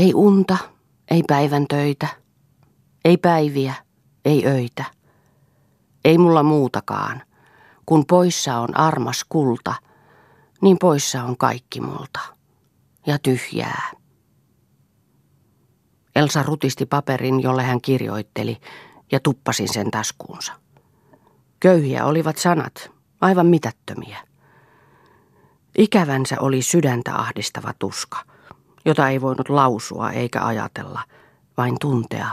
Ei 0.00 0.14
unta, 0.14 0.58
ei 1.10 1.22
päivän 1.28 1.66
töitä, 1.68 2.08
ei 3.04 3.16
päiviä, 3.16 3.74
ei 4.24 4.46
öitä. 4.46 4.84
Ei 6.04 6.18
mulla 6.18 6.42
muutakaan. 6.42 7.22
Kun 7.86 8.06
poissa 8.06 8.58
on 8.58 8.76
armas 8.76 9.24
kulta, 9.28 9.74
niin 10.62 10.76
poissa 10.78 11.24
on 11.24 11.36
kaikki 11.36 11.80
multa. 11.80 12.20
Ja 13.06 13.18
tyhjää. 13.18 13.90
Elsa 16.16 16.42
rutisti 16.42 16.86
paperin, 16.86 17.42
jolle 17.42 17.62
hän 17.62 17.80
kirjoitteli, 17.80 18.56
ja 19.12 19.20
tuppasin 19.20 19.72
sen 19.72 19.90
taskuunsa. 19.90 20.52
Köyhiä 21.60 22.04
olivat 22.04 22.36
sanat, 22.36 22.90
aivan 23.20 23.46
mitättömiä. 23.46 24.18
Ikävänsä 25.78 26.36
oli 26.40 26.62
sydäntä 26.62 27.14
ahdistava 27.14 27.72
tuska, 27.78 28.29
jota 28.84 29.08
ei 29.08 29.20
voinut 29.20 29.48
lausua 29.48 30.10
eikä 30.10 30.44
ajatella, 30.44 31.00
vain 31.56 31.76
tuntea. 31.80 32.30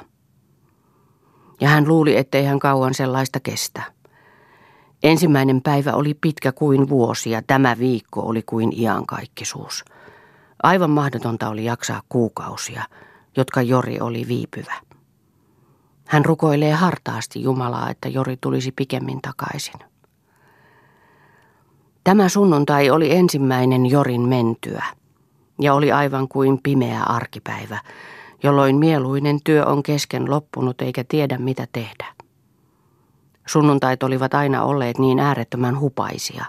Ja 1.62 1.70
hän 1.70 1.88
luuli, 1.88 2.18
ettei 2.18 2.46
hän 2.46 2.60
kauan 2.60 2.94
sellaista 2.94 3.40
kestä. 3.40 3.84
Ensimmäinen 5.04 5.62
päivä 5.62 5.94
oli 5.94 6.14
pitkä 6.14 6.52
kuin 6.52 6.90
vuosi 6.90 7.30
ja 7.30 7.42
tämä 7.48 7.78
viikko 7.80 8.22
oli 8.22 8.44
kuin 8.46 8.80
iankaikkisuus. 8.80 9.86
Aivan 10.64 10.90
mahdotonta 10.90 11.50
oli 11.50 11.66
jaksaa 11.66 12.02
kuukausia, 12.10 12.84
jotka 13.38 13.62
Jori 13.62 14.00
oli 14.00 14.28
viipyvä. 14.28 14.74
Hän 16.08 16.26
rukoilee 16.26 16.74
hartaasti 16.74 17.42
Jumalaa, 17.42 17.90
että 17.90 18.10
Jori 18.10 18.38
tulisi 18.38 18.72
pikemmin 18.72 19.22
takaisin. 19.22 19.80
Tämä 22.04 22.30
sunnuntai 22.30 22.90
oli 22.90 23.16
ensimmäinen 23.16 23.86
Jorin 23.86 24.22
mentyä 24.22 24.86
ja 25.62 25.74
oli 25.74 25.92
aivan 25.92 26.28
kuin 26.28 26.60
pimeä 26.64 27.04
arkipäivä, 27.04 27.80
jolloin 28.44 28.76
mieluinen 28.76 29.40
työ 29.44 29.66
on 29.66 29.84
kesken 29.84 30.30
loppunut 30.30 30.82
eikä 30.82 31.04
tiedä 31.08 31.38
mitä 31.38 31.68
tehdä. 31.72 32.06
Sunnuntait 33.48 34.04
olivat 34.04 34.34
aina 34.34 34.64
olleet 34.64 34.98
niin 34.98 35.20
äärettömän 35.20 35.80
hupaisia. 35.80 36.46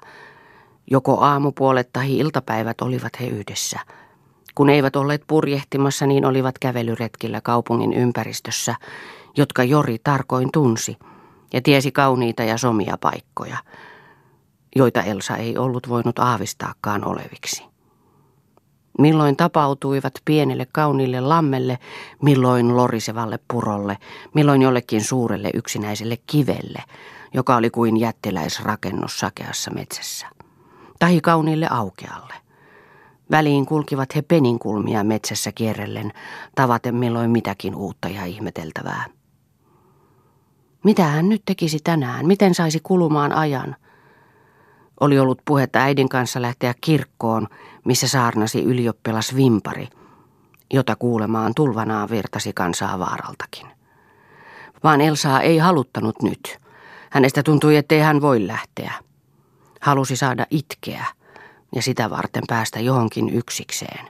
Joko 0.90 1.20
aamupuolet 1.20 1.92
tai 1.92 2.16
iltapäivät 2.16 2.80
olivat 2.80 3.20
he 3.20 3.26
yhdessä. 3.26 3.80
Kun 4.54 4.70
eivät 4.70 4.96
olleet 4.96 5.22
purjehtimassa, 5.26 6.06
niin 6.06 6.24
olivat 6.24 6.58
kävelyretkillä 6.58 7.40
kaupungin 7.40 7.92
ympäristössä, 7.92 8.74
jotka 9.36 9.64
Jori 9.64 9.98
tarkoin 10.04 10.48
tunsi 10.52 10.96
ja 11.52 11.62
tiesi 11.62 11.92
kauniita 11.92 12.42
ja 12.42 12.58
somia 12.58 12.98
paikkoja– 13.00 13.56
joita 14.76 15.02
Elsa 15.02 15.36
ei 15.36 15.58
ollut 15.58 15.88
voinut 15.88 16.18
aavistaakaan 16.18 17.04
oleviksi. 17.04 17.64
Milloin 18.98 19.36
tapautuivat 19.36 20.12
pienelle 20.24 20.66
kauniille 20.72 21.20
lammelle, 21.20 21.78
milloin 22.22 22.76
lorisevalle 22.76 23.38
purolle, 23.50 23.98
milloin 24.34 24.62
jollekin 24.62 25.04
suurelle 25.04 25.50
yksinäiselle 25.54 26.16
kivelle, 26.26 26.82
joka 27.34 27.56
oli 27.56 27.70
kuin 27.70 27.96
jättiläisrakennus 27.96 29.18
sakeassa 29.18 29.70
metsässä. 29.70 30.26
Tai 30.98 31.20
kauniille 31.20 31.66
aukealle. 31.70 32.34
Väliin 33.30 33.66
kulkivat 33.66 34.14
he 34.14 34.22
peninkulmia 34.22 35.04
metsässä 35.04 35.52
kierrellen, 35.52 36.12
tavaten 36.54 36.94
milloin 36.94 37.30
mitäkin 37.30 37.74
uutta 37.74 38.08
ja 38.08 38.24
ihmeteltävää. 38.24 39.04
Mitä 40.84 41.04
hän 41.04 41.28
nyt 41.28 41.42
tekisi 41.44 41.78
tänään? 41.84 42.26
Miten 42.26 42.54
saisi 42.54 42.80
kulumaan 42.82 43.32
ajan? 43.32 43.76
Oli 45.00 45.18
ollut 45.18 45.42
puhetta 45.44 45.78
äidin 45.78 46.08
kanssa 46.08 46.42
lähteä 46.42 46.74
kirkkoon, 46.80 47.46
missä 47.84 48.08
saarnasi 48.08 48.62
ylioppilas 48.62 49.36
Vimpari, 49.36 49.88
jota 50.72 50.96
kuulemaan 50.96 51.54
tulvanaan 51.54 52.10
virtasi 52.10 52.52
kansaa 52.52 52.98
vaaraltakin. 52.98 53.66
Vaan 54.84 55.00
Elsaa 55.00 55.40
ei 55.40 55.58
haluttanut 55.58 56.22
nyt. 56.22 56.58
Hänestä 57.10 57.42
tuntui, 57.42 57.76
ettei 57.76 58.00
hän 58.00 58.20
voi 58.20 58.46
lähteä. 58.46 58.92
Halusi 59.80 60.16
saada 60.16 60.46
itkeä 60.50 61.04
ja 61.74 61.82
sitä 61.82 62.10
varten 62.10 62.42
päästä 62.48 62.80
johonkin 62.80 63.28
yksikseen. 63.34 64.08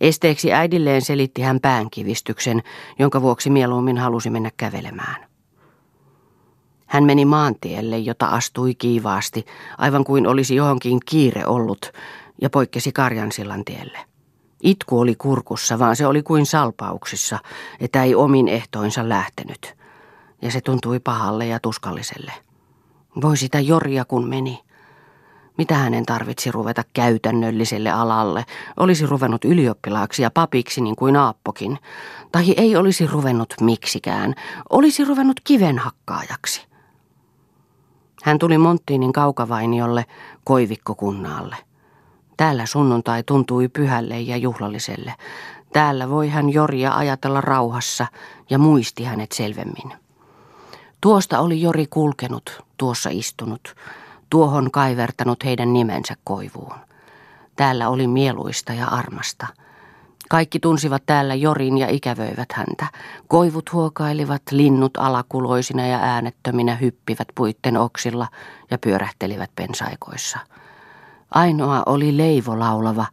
Esteeksi 0.00 0.52
äidilleen 0.52 1.02
selitti 1.02 1.42
hän 1.42 1.60
päänkivistyksen, 1.60 2.62
jonka 2.98 3.22
vuoksi 3.22 3.50
mieluummin 3.50 3.98
halusi 3.98 4.30
mennä 4.30 4.50
kävelemään. 4.56 5.31
Hän 6.92 7.04
meni 7.04 7.24
maantielle, 7.24 7.98
jota 7.98 8.26
astui 8.26 8.74
kiivaasti, 8.74 9.44
aivan 9.78 10.04
kuin 10.04 10.26
olisi 10.26 10.54
johonkin 10.54 11.00
kiire 11.06 11.46
ollut, 11.46 11.92
ja 12.40 12.50
poikkesi 12.50 12.92
Karjansillan 12.92 13.64
tielle. 13.64 13.98
Itku 14.62 15.00
oli 15.00 15.14
kurkussa, 15.14 15.78
vaan 15.78 15.96
se 15.96 16.06
oli 16.06 16.22
kuin 16.22 16.46
salpauksissa, 16.46 17.38
että 17.80 18.02
ei 18.02 18.14
omin 18.14 18.48
ehtoinsa 18.48 19.08
lähtenyt. 19.08 19.74
Ja 20.42 20.50
se 20.50 20.60
tuntui 20.60 21.00
pahalle 21.00 21.46
ja 21.46 21.60
tuskalliselle. 21.60 22.32
Voi 23.22 23.36
sitä 23.36 23.60
Jorja 23.60 24.04
kun 24.04 24.28
meni. 24.28 24.60
Mitä 25.58 25.74
hänen 25.74 26.06
tarvitsi 26.06 26.52
ruveta 26.52 26.82
käytännölliselle 26.94 27.90
alalle? 27.90 28.44
Olisi 28.76 29.06
ruvennut 29.06 29.44
ylioppilaaksi 29.44 30.22
ja 30.22 30.30
papiksi 30.30 30.80
niin 30.80 30.96
kuin 30.96 31.16
Aappokin. 31.16 31.78
Tai 32.32 32.54
ei 32.56 32.76
olisi 32.76 33.06
ruvennut 33.06 33.54
miksikään. 33.60 34.34
Olisi 34.70 35.04
ruvennut 35.04 35.40
kivenhakkaajaksi. 35.44 36.71
Hän 38.22 38.38
tuli 38.38 38.58
Monttiinin 38.58 39.12
kaukavainiolle 39.12 40.04
koivikkokunnaalle. 40.44 41.56
Täällä 42.36 42.66
sunnuntai 42.66 43.22
tuntui 43.22 43.68
pyhälle 43.68 44.20
ja 44.20 44.36
juhlalliselle. 44.36 45.14
Täällä 45.72 46.08
voi 46.08 46.28
hän 46.28 46.50
Joria 46.50 46.96
ajatella 46.96 47.40
rauhassa 47.40 48.06
ja 48.50 48.58
muisti 48.58 49.04
hänet 49.04 49.32
selvemmin. 49.32 49.92
Tuosta 51.00 51.40
oli 51.40 51.62
Jori 51.62 51.86
kulkenut, 51.86 52.64
tuossa 52.76 53.10
istunut, 53.12 53.74
tuohon 54.30 54.70
kaivertanut 54.70 55.44
heidän 55.44 55.72
nimensä 55.72 56.14
koivuun. 56.24 56.74
Täällä 57.56 57.88
oli 57.88 58.06
mieluista 58.06 58.72
ja 58.72 58.86
armasta– 58.86 59.46
kaikki 60.32 60.60
tunsivat 60.60 61.02
täällä 61.06 61.34
Jorin 61.34 61.78
ja 61.78 61.88
ikävöivät 61.90 62.52
häntä. 62.52 62.86
Koivut 63.28 63.72
huokailivat, 63.72 64.42
linnut 64.50 64.96
alakuloisina 64.96 65.86
ja 65.86 65.98
äänettöminä 65.98 66.74
hyppivät 66.76 67.28
puitten 67.34 67.76
oksilla 67.76 68.28
ja 68.70 68.78
pyörähtelivät 68.78 69.50
pensaikoissa. 69.56 70.38
Ainoa 71.30 71.82
oli 71.86 72.16
leivo 72.16 72.58
laulava, 72.58 73.06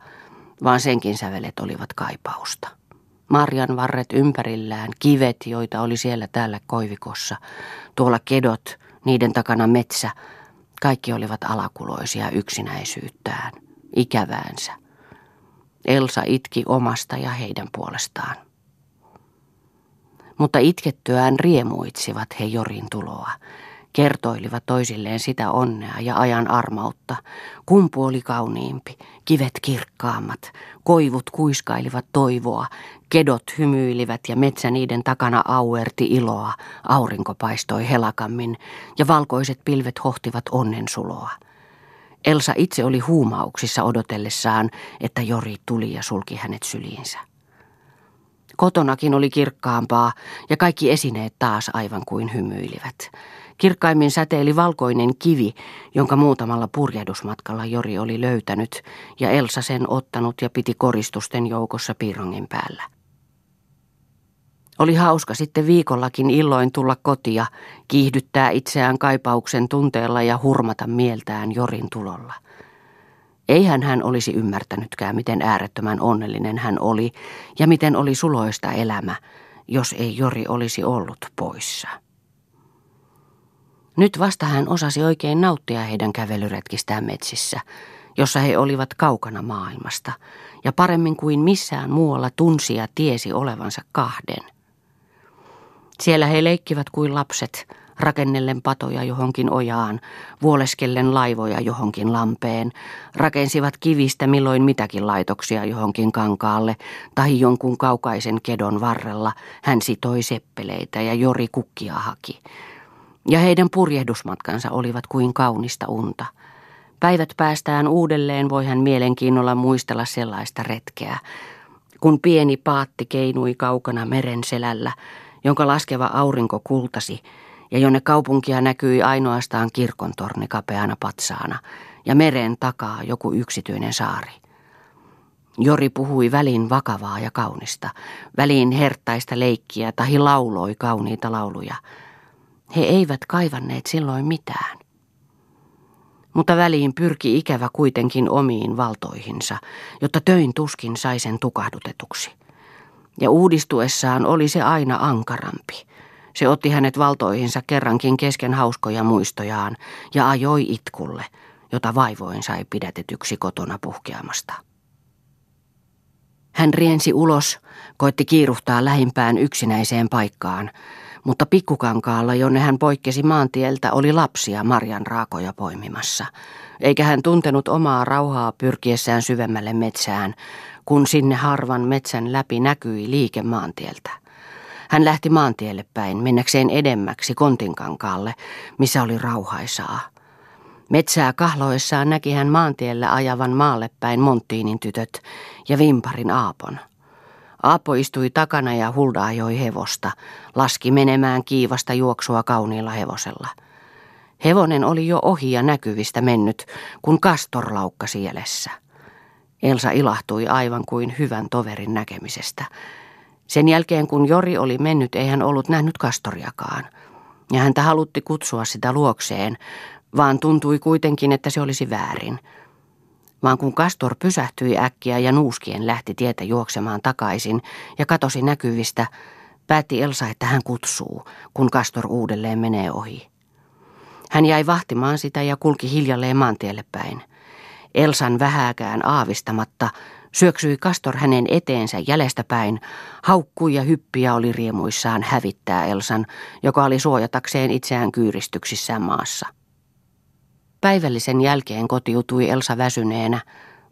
vaan 0.64 0.80
senkin 0.80 1.18
sävelet 1.18 1.60
olivat 1.60 1.94
kaipausta. 1.94 2.68
Marjan 3.30 3.76
varret 3.76 4.14
ympärillään, 4.14 4.92
kivet, 5.00 5.38
joita 5.46 5.82
oli 5.82 5.98
siellä 5.98 6.28
täällä 6.32 6.60
koivikossa, 6.68 7.36
tuolla 7.96 8.20
kedot, 8.26 8.80
niiden 9.06 9.34
takana 9.34 9.68
metsä, 9.68 10.10
kaikki 10.82 11.14
olivat 11.14 11.44
alakuloisia 11.44 12.30
yksinäisyyttään, 12.30 13.52
ikäväänsä. 13.96 14.89
Elsa 15.86 16.24
itki 16.26 16.64
omasta 16.66 17.18
ja 17.18 17.30
heidän 17.30 17.68
puolestaan. 17.76 18.36
Mutta 20.38 20.60
itkettyään 20.60 21.40
riemuitsivat 21.40 22.28
he 22.40 22.46
Jorin 22.46 22.86
tuloa. 22.92 23.32
Kertoilivat 23.94 24.64
toisilleen 24.66 25.20
sitä 25.20 25.52
onnea 25.52 26.00
ja 26.00 26.20
ajan 26.20 26.52
armautta. 26.52 27.16
Kumpu 27.66 28.04
oli 28.04 28.22
kauniimpi, 28.22 28.98
kivet 29.26 29.52
kirkkaammat, 29.62 30.40
koivut 30.84 31.30
kuiskailivat 31.30 32.06
toivoa, 32.14 32.68
kedot 33.10 33.44
hymyilivät 33.58 34.22
ja 34.28 34.36
metsä 34.36 34.72
niiden 34.72 35.04
takana 35.04 35.42
auerti 35.46 36.06
iloa, 36.06 36.54
aurinko 36.84 37.36
paistoi 37.36 37.90
helakammin 37.90 38.58
ja 39.00 39.08
valkoiset 39.08 39.60
pilvet 39.66 40.04
hohtivat 40.04 40.44
onnen 40.52 40.88
suloa. 40.90 41.32
Elsa 42.26 42.54
itse 42.58 42.86
oli 42.86 43.00
huumauksissa 43.00 43.84
odotellessaan, 43.84 44.70
että 45.02 45.22
Jori 45.22 45.56
tuli 45.66 45.94
ja 45.94 46.04
sulki 46.04 46.36
hänet 46.36 46.64
syliinsä. 46.64 47.20
Kotonakin 48.58 49.14
oli 49.14 49.30
kirkkaampaa 49.30 50.12
ja 50.50 50.58
kaikki 50.58 50.92
esineet 50.92 51.34
taas 51.40 51.70
aivan 51.74 52.02
kuin 52.08 52.34
hymyilivät. 52.34 52.96
Kirkkaimmin 53.58 54.12
säteili 54.12 54.56
valkoinen 54.56 55.10
kivi, 55.20 55.54
jonka 55.96 56.16
muutamalla 56.16 56.68
purjehdusmatkalla 56.68 57.66
Jori 57.66 57.98
oli 57.98 58.22
löytänyt, 58.22 58.82
ja 59.20 59.30
Elsa 59.30 59.62
sen 59.62 59.90
ottanut 59.90 60.36
ja 60.42 60.50
piti 60.50 60.74
koristusten 60.78 61.48
joukossa 61.48 61.96
piirongin 61.96 62.48
päällä. 62.48 62.84
Oli 64.80 64.96
hauska 64.96 65.34
sitten 65.34 65.68
viikollakin 65.68 66.30
illoin 66.30 66.72
tulla 66.72 66.96
kotia, 67.02 67.46
kiihdyttää 67.88 68.50
itseään 68.50 68.98
kaipauksen 68.98 69.70
tunteella 69.70 70.22
ja 70.22 70.40
hurmata 70.44 70.88
mieltään 70.88 71.56
Jorin 71.56 71.88
tulolla. 71.92 72.34
Eihän 73.50 73.84
hän 73.84 74.04
olisi 74.04 74.34
ymmärtänytkään, 74.34 75.16
miten 75.16 75.42
äärettömän 75.42 76.02
onnellinen 76.02 76.58
hän 76.58 76.80
oli 76.80 77.12
ja 77.60 77.68
miten 77.68 77.96
oli 77.96 78.16
suloista 78.16 78.72
elämä, 78.72 79.16
jos 79.68 79.96
ei 79.98 80.18
Jori 80.18 80.46
olisi 80.48 80.84
ollut 80.84 81.26
poissa. 81.36 81.88
Nyt 83.98 84.20
vasta 84.20 84.46
hän 84.46 84.70
osasi 84.70 85.04
oikein 85.04 85.42
nauttia 85.42 85.82
heidän 85.82 86.14
kävelyretkistään 86.14 87.04
metsissä, 87.06 87.60
jossa 88.18 88.40
he 88.40 88.58
olivat 88.58 88.94
kaukana 88.94 89.42
maailmasta, 89.42 90.12
ja 90.64 90.74
paremmin 90.74 91.16
kuin 91.16 91.40
missään 91.40 91.90
muualla 91.90 92.30
tunsi 92.36 92.76
ja 92.76 92.88
tiesi 92.96 93.34
olevansa 93.34 93.82
kahden. 93.92 94.59
Siellä 96.02 96.26
he 96.26 96.44
leikkivät 96.44 96.90
kuin 96.90 97.16
lapset, 97.16 97.68
rakennellen 98.00 98.62
patoja 98.62 99.04
johonkin 99.04 99.54
ojaan, 99.54 100.00
vuoleskellen 100.42 101.14
laivoja 101.14 101.62
johonkin 101.62 102.14
lampeen, 102.14 102.72
rakensivat 103.16 103.78
kivistä 103.78 104.28
milloin 104.28 104.64
mitäkin 104.64 105.08
laitoksia 105.08 105.66
johonkin 105.66 106.12
kankaalle 106.12 106.76
tai 107.16 107.40
jonkun 107.40 107.78
kaukaisen 107.78 108.42
kedon 108.44 108.82
varrella 108.82 109.32
hän 109.64 109.82
sitoi 109.82 110.22
seppeleitä 110.24 111.02
ja 111.02 111.14
Jori 111.14 111.48
kukkia 111.52 111.94
haki. 111.94 112.40
Ja 113.28 113.40
heidän 113.40 113.70
purjehdusmatkansa 113.70 114.72
olivat 114.72 115.08
kuin 115.08 115.34
kaunista 115.34 115.86
unta. 115.88 116.26
Päivät 117.00 117.34
päästään 117.38 117.88
uudelleen, 117.88 118.50
voi 118.50 118.66
hän 118.66 118.80
mielenkiinnolla 118.80 119.56
muistella 119.56 120.06
sellaista 120.06 120.64
retkeä, 120.64 121.18
kun 122.00 122.20
pieni 122.20 122.58
paatti 122.58 123.06
keinui 123.06 123.56
kaukana 123.56 124.06
meren 124.06 124.44
selällä, 124.44 124.92
jonka 125.44 125.68
laskeva 125.68 126.10
aurinko 126.14 126.62
kultasi, 126.64 127.24
ja 127.72 127.80
jonne 127.80 128.02
kaupunkia 128.02 128.62
näkyi 128.62 129.02
ainoastaan 129.02 129.70
kirkon 129.74 130.12
torni 130.18 130.48
kapeana 130.48 130.96
patsaana 131.00 131.60
ja 132.06 132.16
meren 132.16 132.56
takaa 132.60 133.04
joku 133.04 133.34
yksityinen 133.34 133.94
saari. 133.94 134.32
Jori 135.58 135.90
puhui 135.90 136.32
väliin 136.32 136.70
vakavaa 136.70 137.20
ja 137.20 137.32
kaunista, 137.32 137.90
väliin 138.38 138.72
herttaista 138.72 139.40
leikkiä 139.40 139.92
tai 139.92 140.18
lauloi 140.18 140.76
kauniita 140.76 141.32
lauluja. 141.32 141.76
He 142.76 142.82
eivät 142.82 143.26
kaivanneet 143.28 143.86
silloin 143.86 144.26
mitään. 144.26 144.80
Mutta 146.34 146.58
väliin 146.58 146.94
pyrki 146.94 147.38
ikävä 147.38 147.70
kuitenkin 147.74 148.30
omiin 148.30 148.78
valtoihinsa, 148.78 149.58
jotta 150.02 150.22
töin 150.26 150.54
tuskin 150.54 150.98
sai 150.98 151.20
sen 151.20 151.40
tukahdutetuksi. 151.40 152.32
Ja 153.22 153.30
uudistuessaan 153.30 154.26
oli 154.26 154.48
se 154.48 154.62
aina 154.62 154.98
ankarampi 155.02 155.90
se 156.36 156.48
otti 156.48 156.70
hänet 156.70 156.98
valtoihinsa 156.98 157.62
kerrankin 157.68 158.18
kesken 158.18 158.54
hauskoja 158.54 159.04
muistojaan 159.04 159.76
ja 160.14 160.30
ajoi 160.30 160.66
itkulle, 160.70 161.26
jota 161.72 161.96
vaivoin 161.96 162.44
sai 162.44 162.66
pidätetyksi 162.70 163.38
kotona 163.38 163.80
puhkeamasta. 163.82 164.54
Hän 166.52 166.74
riensi 166.74 167.14
ulos, 167.14 167.60
koitti 167.98 168.26
kiiruhtaa 168.26 168.86
lähimpään 168.86 169.38
yksinäiseen 169.38 170.10
paikkaan, 170.10 170.72
mutta 171.24 171.46
pikkukankaalla, 171.46 172.36
jonne 172.36 172.60
hän 172.60 172.80
poikkesi 172.80 173.24
maantieltä, 173.24 173.92
oli 173.92 174.14
lapsia 174.14 174.64
Marjan 174.64 175.08
raakoja 175.08 175.54
poimimassa, 175.54 176.26
eikä 176.80 177.04
hän 177.04 177.22
tuntenut 177.22 177.68
omaa 177.68 178.06
rauhaa 178.06 178.52
pyrkiessään 178.52 179.22
syvemmälle 179.22 179.74
metsään, 179.74 180.36
kun 180.90 181.08
sinne 181.08 181.36
harvan 181.36 181.82
metsän 181.82 182.32
läpi 182.32 182.60
näkyi 182.60 183.10
liike 183.10 183.42
maantieltä. 183.42 184.10
Hän 184.90 185.06
lähti 185.06 185.30
maantielle 185.30 185.86
päin, 185.94 186.18
mennäkseen 186.18 186.70
edemmäksi 186.70 187.34
kontinkankaalle, 187.34 188.36
missä 188.78 189.04
oli 189.04 189.18
rauhaisaa. 189.18 190.00
Metsää 190.90 191.34
kahloessaan 191.34 192.10
näki 192.10 192.34
hän 192.34 192.48
maantiellä 192.48 193.14
ajavan 193.14 193.52
maalle 193.52 193.90
päin 194.00 194.20
Monttiinin 194.20 194.80
tytöt 194.80 195.22
ja 195.70 195.78
Vimparin 195.78 196.32
Aapon. 196.32 196.80
Aapo 197.64 197.94
istui 197.94 198.30
takana 198.30 198.74
ja 198.76 198.94
Hulda 198.96 199.26
ajoi 199.26 199.60
hevosta, 199.60 200.12
laski 200.56 200.92
menemään 200.92 201.44
kiivasta 201.44 201.94
juoksua 201.94 202.44
kauniilla 202.44 202.92
hevosella. 202.92 203.48
Hevonen 204.46 204.84
oli 204.84 205.08
jo 205.08 205.20
ohi 205.22 205.52
ja 205.52 205.64
näkyvistä 205.64 206.22
mennyt, 206.22 206.66
kun 207.02 207.20
Kastor 207.22 207.74
laukkasi 207.74 208.24
jäljessä. 208.24 208.89
Elsa 209.64 209.92
ilahtui 209.92 210.48
aivan 210.48 210.84
kuin 210.88 211.16
hyvän 211.20 211.48
toverin 211.52 211.94
näkemisestä. 211.94 212.66
Sen 213.48 213.68
jälkeen 213.68 214.08
kun 214.08 214.28
Jori 214.28 214.58
oli 214.58 214.78
mennyt, 214.78 215.16
ei 215.16 215.28
hän 215.28 215.42
ollut 215.42 215.70
nähnyt 215.70 215.98
kastoriakaan. 215.98 216.86
Ja 217.52 217.60
häntä 217.60 217.82
halutti 217.82 218.22
kutsua 218.22 218.66
sitä 218.66 218.94
luokseen, 218.94 219.58
vaan 220.18 220.40
tuntui 220.40 220.80
kuitenkin, 220.80 221.32
että 221.32 221.50
se 221.50 221.62
olisi 221.62 221.90
väärin. 221.90 222.40
Vaan 223.44 223.58
kun 223.58 223.74
Kastor 223.74 224.16
pysähtyi 224.20 224.78
äkkiä 224.78 225.20
ja 225.20 225.32
nuuskien 225.32 225.88
lähti 225.88 226.14
tietä 226.14 226.44
juoksemaan 226.44 227.00
takaisin 227.04 227.62
ja 228.00 228.06
katosi 228.06 228.42
näkyvistä, 228.42 229.08
päätti 229.68 230.02
Elsa, 230.02 230.28
että 230.28 230.46
hän 230.46 230.62
kutsuu, 230.64 231.26
kun 231.54 231.70
Kastor 231.70 232.08
uudelleen 232.08 232.60
menee 232.60 232.92
ohi. 232.92 233.28
Hän 234.32 234.46
jäi 234.46 234.66
vahtimaan 234.66 235.18
sitä 235.18 235.42
ja 235.42 235.58
kulki 235.58 235.92
hiljalleen 235.92 236.38
maantielle 236.38 236.86
päin. 236.92 237.22
Elsan 237.96 238.40
vähääkään 238.40 239.06
aavistamatta 239.06 239.90
Syöksyi 240.32 240.78
Kastor 240.78 241.18
hänen 241.18 241.46
eteensä 241.48 241.98
jäljestäpäin, 242.08 242.80
haukkui 243.24 243.74
ja 243.74 243.82
hyppiä 243.82 244.34
oli 244.34 244.52
riemuissaan 244.52 245.24
hävittää 245.24 245.86
Elsan, 245.86 246.26
joka 246.64 246.84
oli 246.84 247.00
suojatakseen 247.00 247.72
itseään 247.72 248.12
kyyristyksissään 248.12 249.02
maassa. 249.02 249.48
Päivällisen 250.82 251.42
jälkeen 251.42 251.88
kotiutui 251.88 252.50
Elsa 252.50 252.78
väsyneenä, 252.78 253.42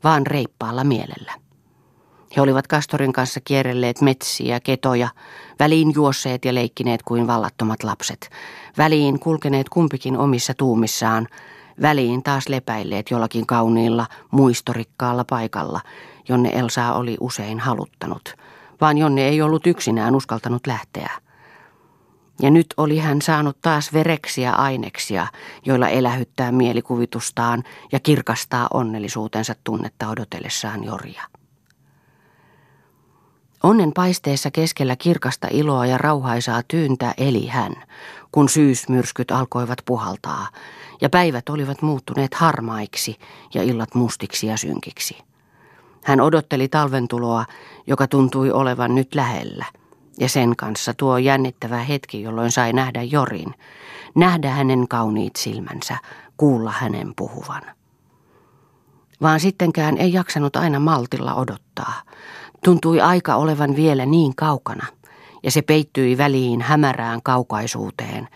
vaan 0.03 0.27
reippaalla 0.27 0.83
mielellä. 0.83 1.33
He 2.37 2.41
olivat 2.41 2.67
Kastorin 2.67 3.13
kanssa 3.13 3.39
kierrelleet 3.43 4.01
metsiä, 4.01 4.59
ketoja, 4.59 5.09
väliin 5.59 5.91
juosseet 5.95 6.45
ja 6.45 6.53
leikkineet 6.53 7.03
kuin 7.03 7.27
vallattomat 7.27 7.83
lapset, 7.83 8.29
väliin 8.77 9.19
kulkeneet 9.19 9.69
kumpikin 9.69 10.17
omissa 10.17 10.53
tuumissaan, 10.53 11.27
väliin 11.81 12.23
taas 12.23 12.49
lepäilleet 12.49 13.11
jollakin 13.11 13.45
kauniilla, 13.45 14.07
muistorikkaalla 14.31 15.23
paikalla, 15.23 15.81
jonne 16.29 16.49
Elsaa 16.49 16.93
oli 16.93 17.17
usein 17.19 17.59
haluttanut, 17.59 18.35
vaan 18.81 18.97
jonne 18.97 19.27
ei 19.27 19.41
ollut 19.41 19.67
yksinään 19.67 20.15
uskaltanut 20.15 20.67
lähteä. 20.67 21.09
Ja 22.41 22.49
nyt 22.49 22.67
oli 22.77 22.97
hän 22.97 23.21
saanut 23.21 23.57
taas 23.61 23.93
vereksiä 23.93 24.51
aineksia, 24.51 25.27
joilla 25.65 25.89
elähyttää 25.89 26.51
mielikuvitustaan 26.51 27.63
ja 27.91 27.99
kirkastaa 27.99 28.67
onnellisuutensa 28.73 29.55
tunnetta 29.63 30.09
odotellessaan 30.09 30.83
Joria. 30.83 31.23
Onnen 33.63 33.91
paisteessa 33.93 34.51
keskellä 34.51 34.95
kirkasta 34.95 35.47
iloa 35.51 35.85
ja 35.85 35.97
rauhaisaa 35.97 36.61
tyyntä 36.67 37.13
eli 37.17 37.47
hän, 37.47 37.73
kun 38.31 38.49
syysmyrskyt 38.49 39.31
alkoivat 39.31 39.77
puhaltaa, 39.85 40.47
ja 41.01 41.09
päivät 41.09 41.49
olivat 41.49 41.81
muuttuneet 41.81 42.33
harmaiksi 42.33 43.15
ja 43.53 43.63
illat 43.63 43.95
mustiksi 43.95 44.47
ja 44.47 44.57
synkiksi. 44.57 45.17
Hän 46.03 46.21
odotteli 46.21 46.67
talven 46.67 47.07
tuloa, 47.07 47.45
joka 47.87 48.07
tuntui 48.07 48.51
olevan 48.51 48.95
nyt 48.95 49.15
lähellä, 49.15 49.65
ja 50.19 50.29
sen 50.29 50.55
kanssa 50.55 50.93
tuo 50.93 51.17
jännittävä 51.17 51.77
hetki, 51.77 52.21
jolloin 52.21 52.51
sai 52.51 52.73
nähdä 52.73 53.03
Jorin, 53.03 53.53
nähdä 54.15 54.49
hänen 54.49 54.87
kauniit 54.87 55.35
silmänsä, 55.35 55.97
kuulla 56.37 56.71
hänen 56.71 57.13
puhuvan. 57.15 57.61
Vaan 59.21 59.39
sittenkään 59.39 59.97
ei 59.97 60.13
jaksanut 60.13 60.55
aina 60.55 60.79
maltilla 60.79 61.35
odottaa. 61.35 61.93
Tuntui 62.63 63.01
aika 63.01 63.35
olevan 63.35 63.75
vielä 63.75 64.05
niin 64.05 64.35
kaukana, 64.35 64.85
ja 65.43 65.51
se 65.51 65.61
peittyi 65.61 66.17
väliin 66.17 66.61
hämärään 66.61 67.21
kaukaisuuteen, 67.23 68.27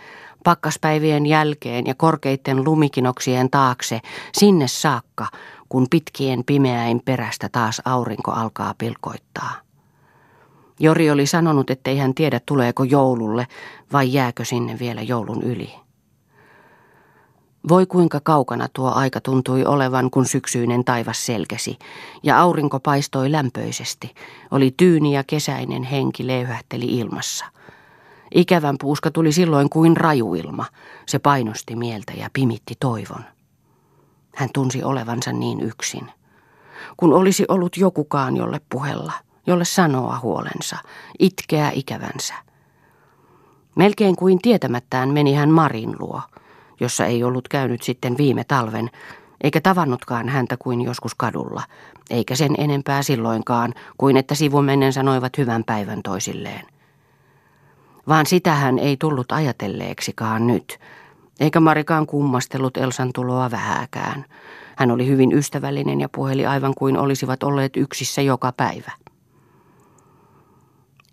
pakkaspäivien 0.44 1.26
jälkeen 1.26 1.88
ja 1.88 1.96
korkeitten 1.96 2.66
lumikinoksien 2.66 3.50
taakse, 3.50 4.00
sinne 4.34 4.68
saakka, 4.68 5.28
kun 5.70 5.88
pitkien 5.90 6.44
pimeäin 6.46 7.02
perästä 7.06 7.50
taas 7.52 7.82
aurinko 7.86 8.32
alkaa 8.32 8.74
pilkoittaa. 8.78 9.56
Jori 10.80 11.12
oli 11.12 11.26
sanonut, 11.26 11.70
ettei 11.70 11.98
hän 11.98 12.14
tiedä 12.14 12.40
tuleeko 12.46 12.84
joululle 12.84 13.48
vai 13.94 14.14
jääkö 14.14 14.46
sinne 14.46 14.80
vielä 14.80 15.02
joulun 15.02 15.44
yli. 15.44 15.74
Voi 17.70 17.86
kuinka 17.86 18.20
kaukana 18.24 18.68
tuo 18.74 18.92
aika 18.92 19.22
tuntui 19.22 19.66
olevan, 19.66 20.12
kun 20.12 20.26
syksyinen 20.26 20.84
taivas 20.84 21.26
selkesi 21.26 21.78
ja 22.24 22.40
aurinko 22.40 22.80
paistoi 22.80 23.32
lämpöisesti. 23.32 24.14
Oli 24.52 24.74
tyyni 24.78 25.16
ja 25.16 25.24
kesäinen 25.24 25.84
henki 25.84 26.28
leyhähteli 26.28 26.86
ilmassa. 26.86 27.46
Ikävän 28.36 28.76
puuska 28.82 29.12
tuli 29.12 29.32
silloin 29.32 29.70
kuin 29.70 29.98
rajuilma. 29.98 30.66
Se 31.06 31.20
painosti 31.20 31.76
mieltä 31.76 32.14
ja 32.14 32.30
pimitti 32.34 32.74
toivon. 32.80 33.26
Hän 34.36 34.50
tunsi 34.54 34.84
olevansa 34.84 35.32
niin 35.32 35.62
yksin. 35.62 36.12
Kun 36.98 37.14
olisi 37.14 37.46
ollut 37.48 37.78
jokukaan, 37.78 38.38
jolle 38.38 38.62
puhella, 38.70 39.14
jolle 39.48 39.66
sanoa 39.66 40.20
huolensa, 40.20 40.78
itkeä 41.20 41.72
ikävänsä. 41.74 42.34
Melkein 43.76 44.16
kuin 44.16 44.40
tietämättään 44.42 45.10
meni 45.10 45.34
hän 45.34 45.50
Marin 45.50 45.96
luo, 46.00 46.22
jossa 46.80 47.06
ei 47.06 47.24
ollut 47.24 47.48
käynyt 47.48 47.84
sitten 47.84 48.18
viime 48.18 48.44
talven, 48.44 48.90
eikä 49.44 49.62
tavannutkaan 49.62 50.30
häntä 50.30 50.58
kuin 50.58 50.82
joskus 50.82 51.16
kadulla, 51.16 51.64
eikä 52.10 52.36
sen 52.36 52.56
enempää 52.58 53.04
silloinkaan, 53.04 53.74
kuin 53.98 54.18
että 54.18 54.36
sivumennen 54.36 54.94
sanoivat 54.94 55.38
hyvän 55.38 55.64
päivän 55.64 56.02
toisilleen. 56.04 56.66
Vaan 58.08 58.26
sitä 58.26 58.56
hän 58.56 58.80
ei 58.80 58.98
tullut 58.98 59.32
ajatelleeksikaan 59.32 60.48
nyt, 60.48 60.80
eikä 61.40 61.60
Marikaan 61.60 62.08
kummastellut 62.08 62.78
Elsan 62.78 63.10
tuloa 63.14 63.52
vähääkään. 63.52 64.26
Hän 64.78 64.92
oli 64.92 65.08
hyvin 65.08 65.34
ystävällinen 65.34 66.02
ja 66.02 66.10
puheli 66.10 66.46
aivan 66.46 66.74
kuin 66.78 66.98
olisivat 66.98 67.44
olleet 67.44 67.78
yksissä 67.78 68.22
joka 68.22 68.52
päivä. 68.52 68.92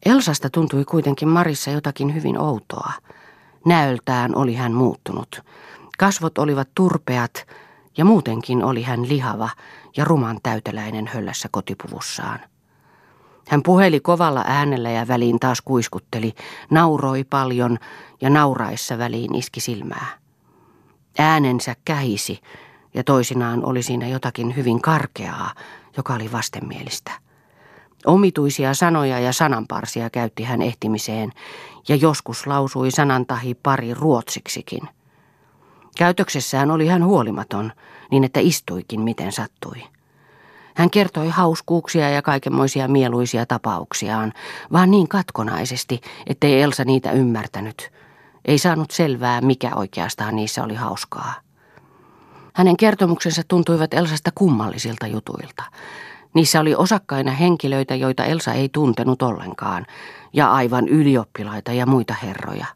Elsasta 0.06 0.50
tuntui 0.50 0.84
kuitenkin 0.84 1.28
Marissa 1.28 1.70
jotakin 1.70 2.14
hyvin 2.14 2.38
outoa. 2.38 2.92
Näöltään 3.66 4.36
oli 4.36 4.54
hän 4.54 4.72
muuttunut. 4.72 5.42
Kasvot 5.98 6.38
olivat 6.38 6.68
turpeat 6.74 7.46
ja 7.96 8.04
muutenkin 8.04 8.64
oli 8.64 8.82
hän 8.82 9.08
lihava 9.08 9.50
ja 9.96 10.04
ruman 10.04 10.38
täyteläinen 10.42 11.06
höllässä 11.06 11.48
kotipuvussaan. 11.50 12.40
Hän 13.48 13.62
puheli 13.62 14.00
kovalla 14.00 14.44
äänellä 14.46 14.90
ja 14.90 15.08
väliin 15.08 15.40
taas 15.40 15.60
kuiskutteli, 15.60 16.34
nauroi 16.70 17.24
paljon 17.24 17.78
ja 18.20 18.30
nauraessa 18.30 18.98
väliin 18.98 19.34
iski 19.34 19.60
silmää. 19.60 20.06
Äänensä 21.18 21.76
kähisi 21.84 22.40
ja 22.94 23.04
toisinaan 23.04 23.64
oli 23.64 23.82
siinä 23.82 24.08
jotakin 24.08 24.56
hyvin 24.56 24.82
karkeaa, 24.82 25.54
joka 25.96 26.14
oli 26.14 26.32
vastenmielistä. 26.32 27.12
Omituisia 28.06 28.74
sanoja 28.74 29.20
ja 29.20 29.32
sananparsia 29.32 30.10
käytti 30.10 30.44
hän 30.44 30.62
ehtimiseen 30.62 31.32
ja 31.88 31.96
joskus 31.96 32.46
lausui 32.46 32.90
sanantahi 32.90 33.54
pari 33.54 33.94
ruotsiksikin. 33.94 34.88
Käytöksessään 35.98 36.70
oli 36.70 36.86
hän 36.86 37.04
huolimaton, 37.04 37.72
niin 38.10 38.24
että 38.24 38.40
istuikin 38.40 39.00
miten 39.00 39.32
sattui. 39.32 39.82
Hän 40.78 40.90
kertoi 40.90 41.28
hauskuuksia 41.28 42.10
ja 42.10 42.22
kaikenmoisia 42.22 42.88
mieluisia 42.88 43.46
tapauksiaan, 43.46 44.32
vaan 44.72 44.90
niin 44.90 45.08
katkonaisesti, 45.08 46.00
ettei 46.26 46.62
Elsa 46.62 46.84
niitä 46.84 47.12
ymmärtänyt. 47.12 47.90
Ei 48.44 48.58
saanut 48.58 48.90
selvää, 48.90 49.40
mikä 49.40 49.70
oikeastaan 49.74 50.36
niissä 50.36 50.64
oli 50.64 50.74
hauskaa. 50.74 51.34
Hänen 52.54 52.76
kertomuksensa 52.76 53.42
tuntuivat 53.48 53.94
Elsasta 53.94 54.30
kummallisilta 54.34 55.06
jutuilta. 55.06 55.62
Niissä 56.34 56.60
oli 56.60 56.74
osakkaina 56.74 57.32
henkilöitä, 57.32 57.94
joita 57.94 58.24
Elsa 58.24 58.52
ei 58.52 58.68
tuntenut 58.68 59.22
ollenkaan, 59.22 59.86
ja 60.32 60.52
aivan 60.52 60.88
ylioppilaita 60.88 61.72
ja 61.72 61.86
muita 61.86 62.14
herroja. 62.22 62.66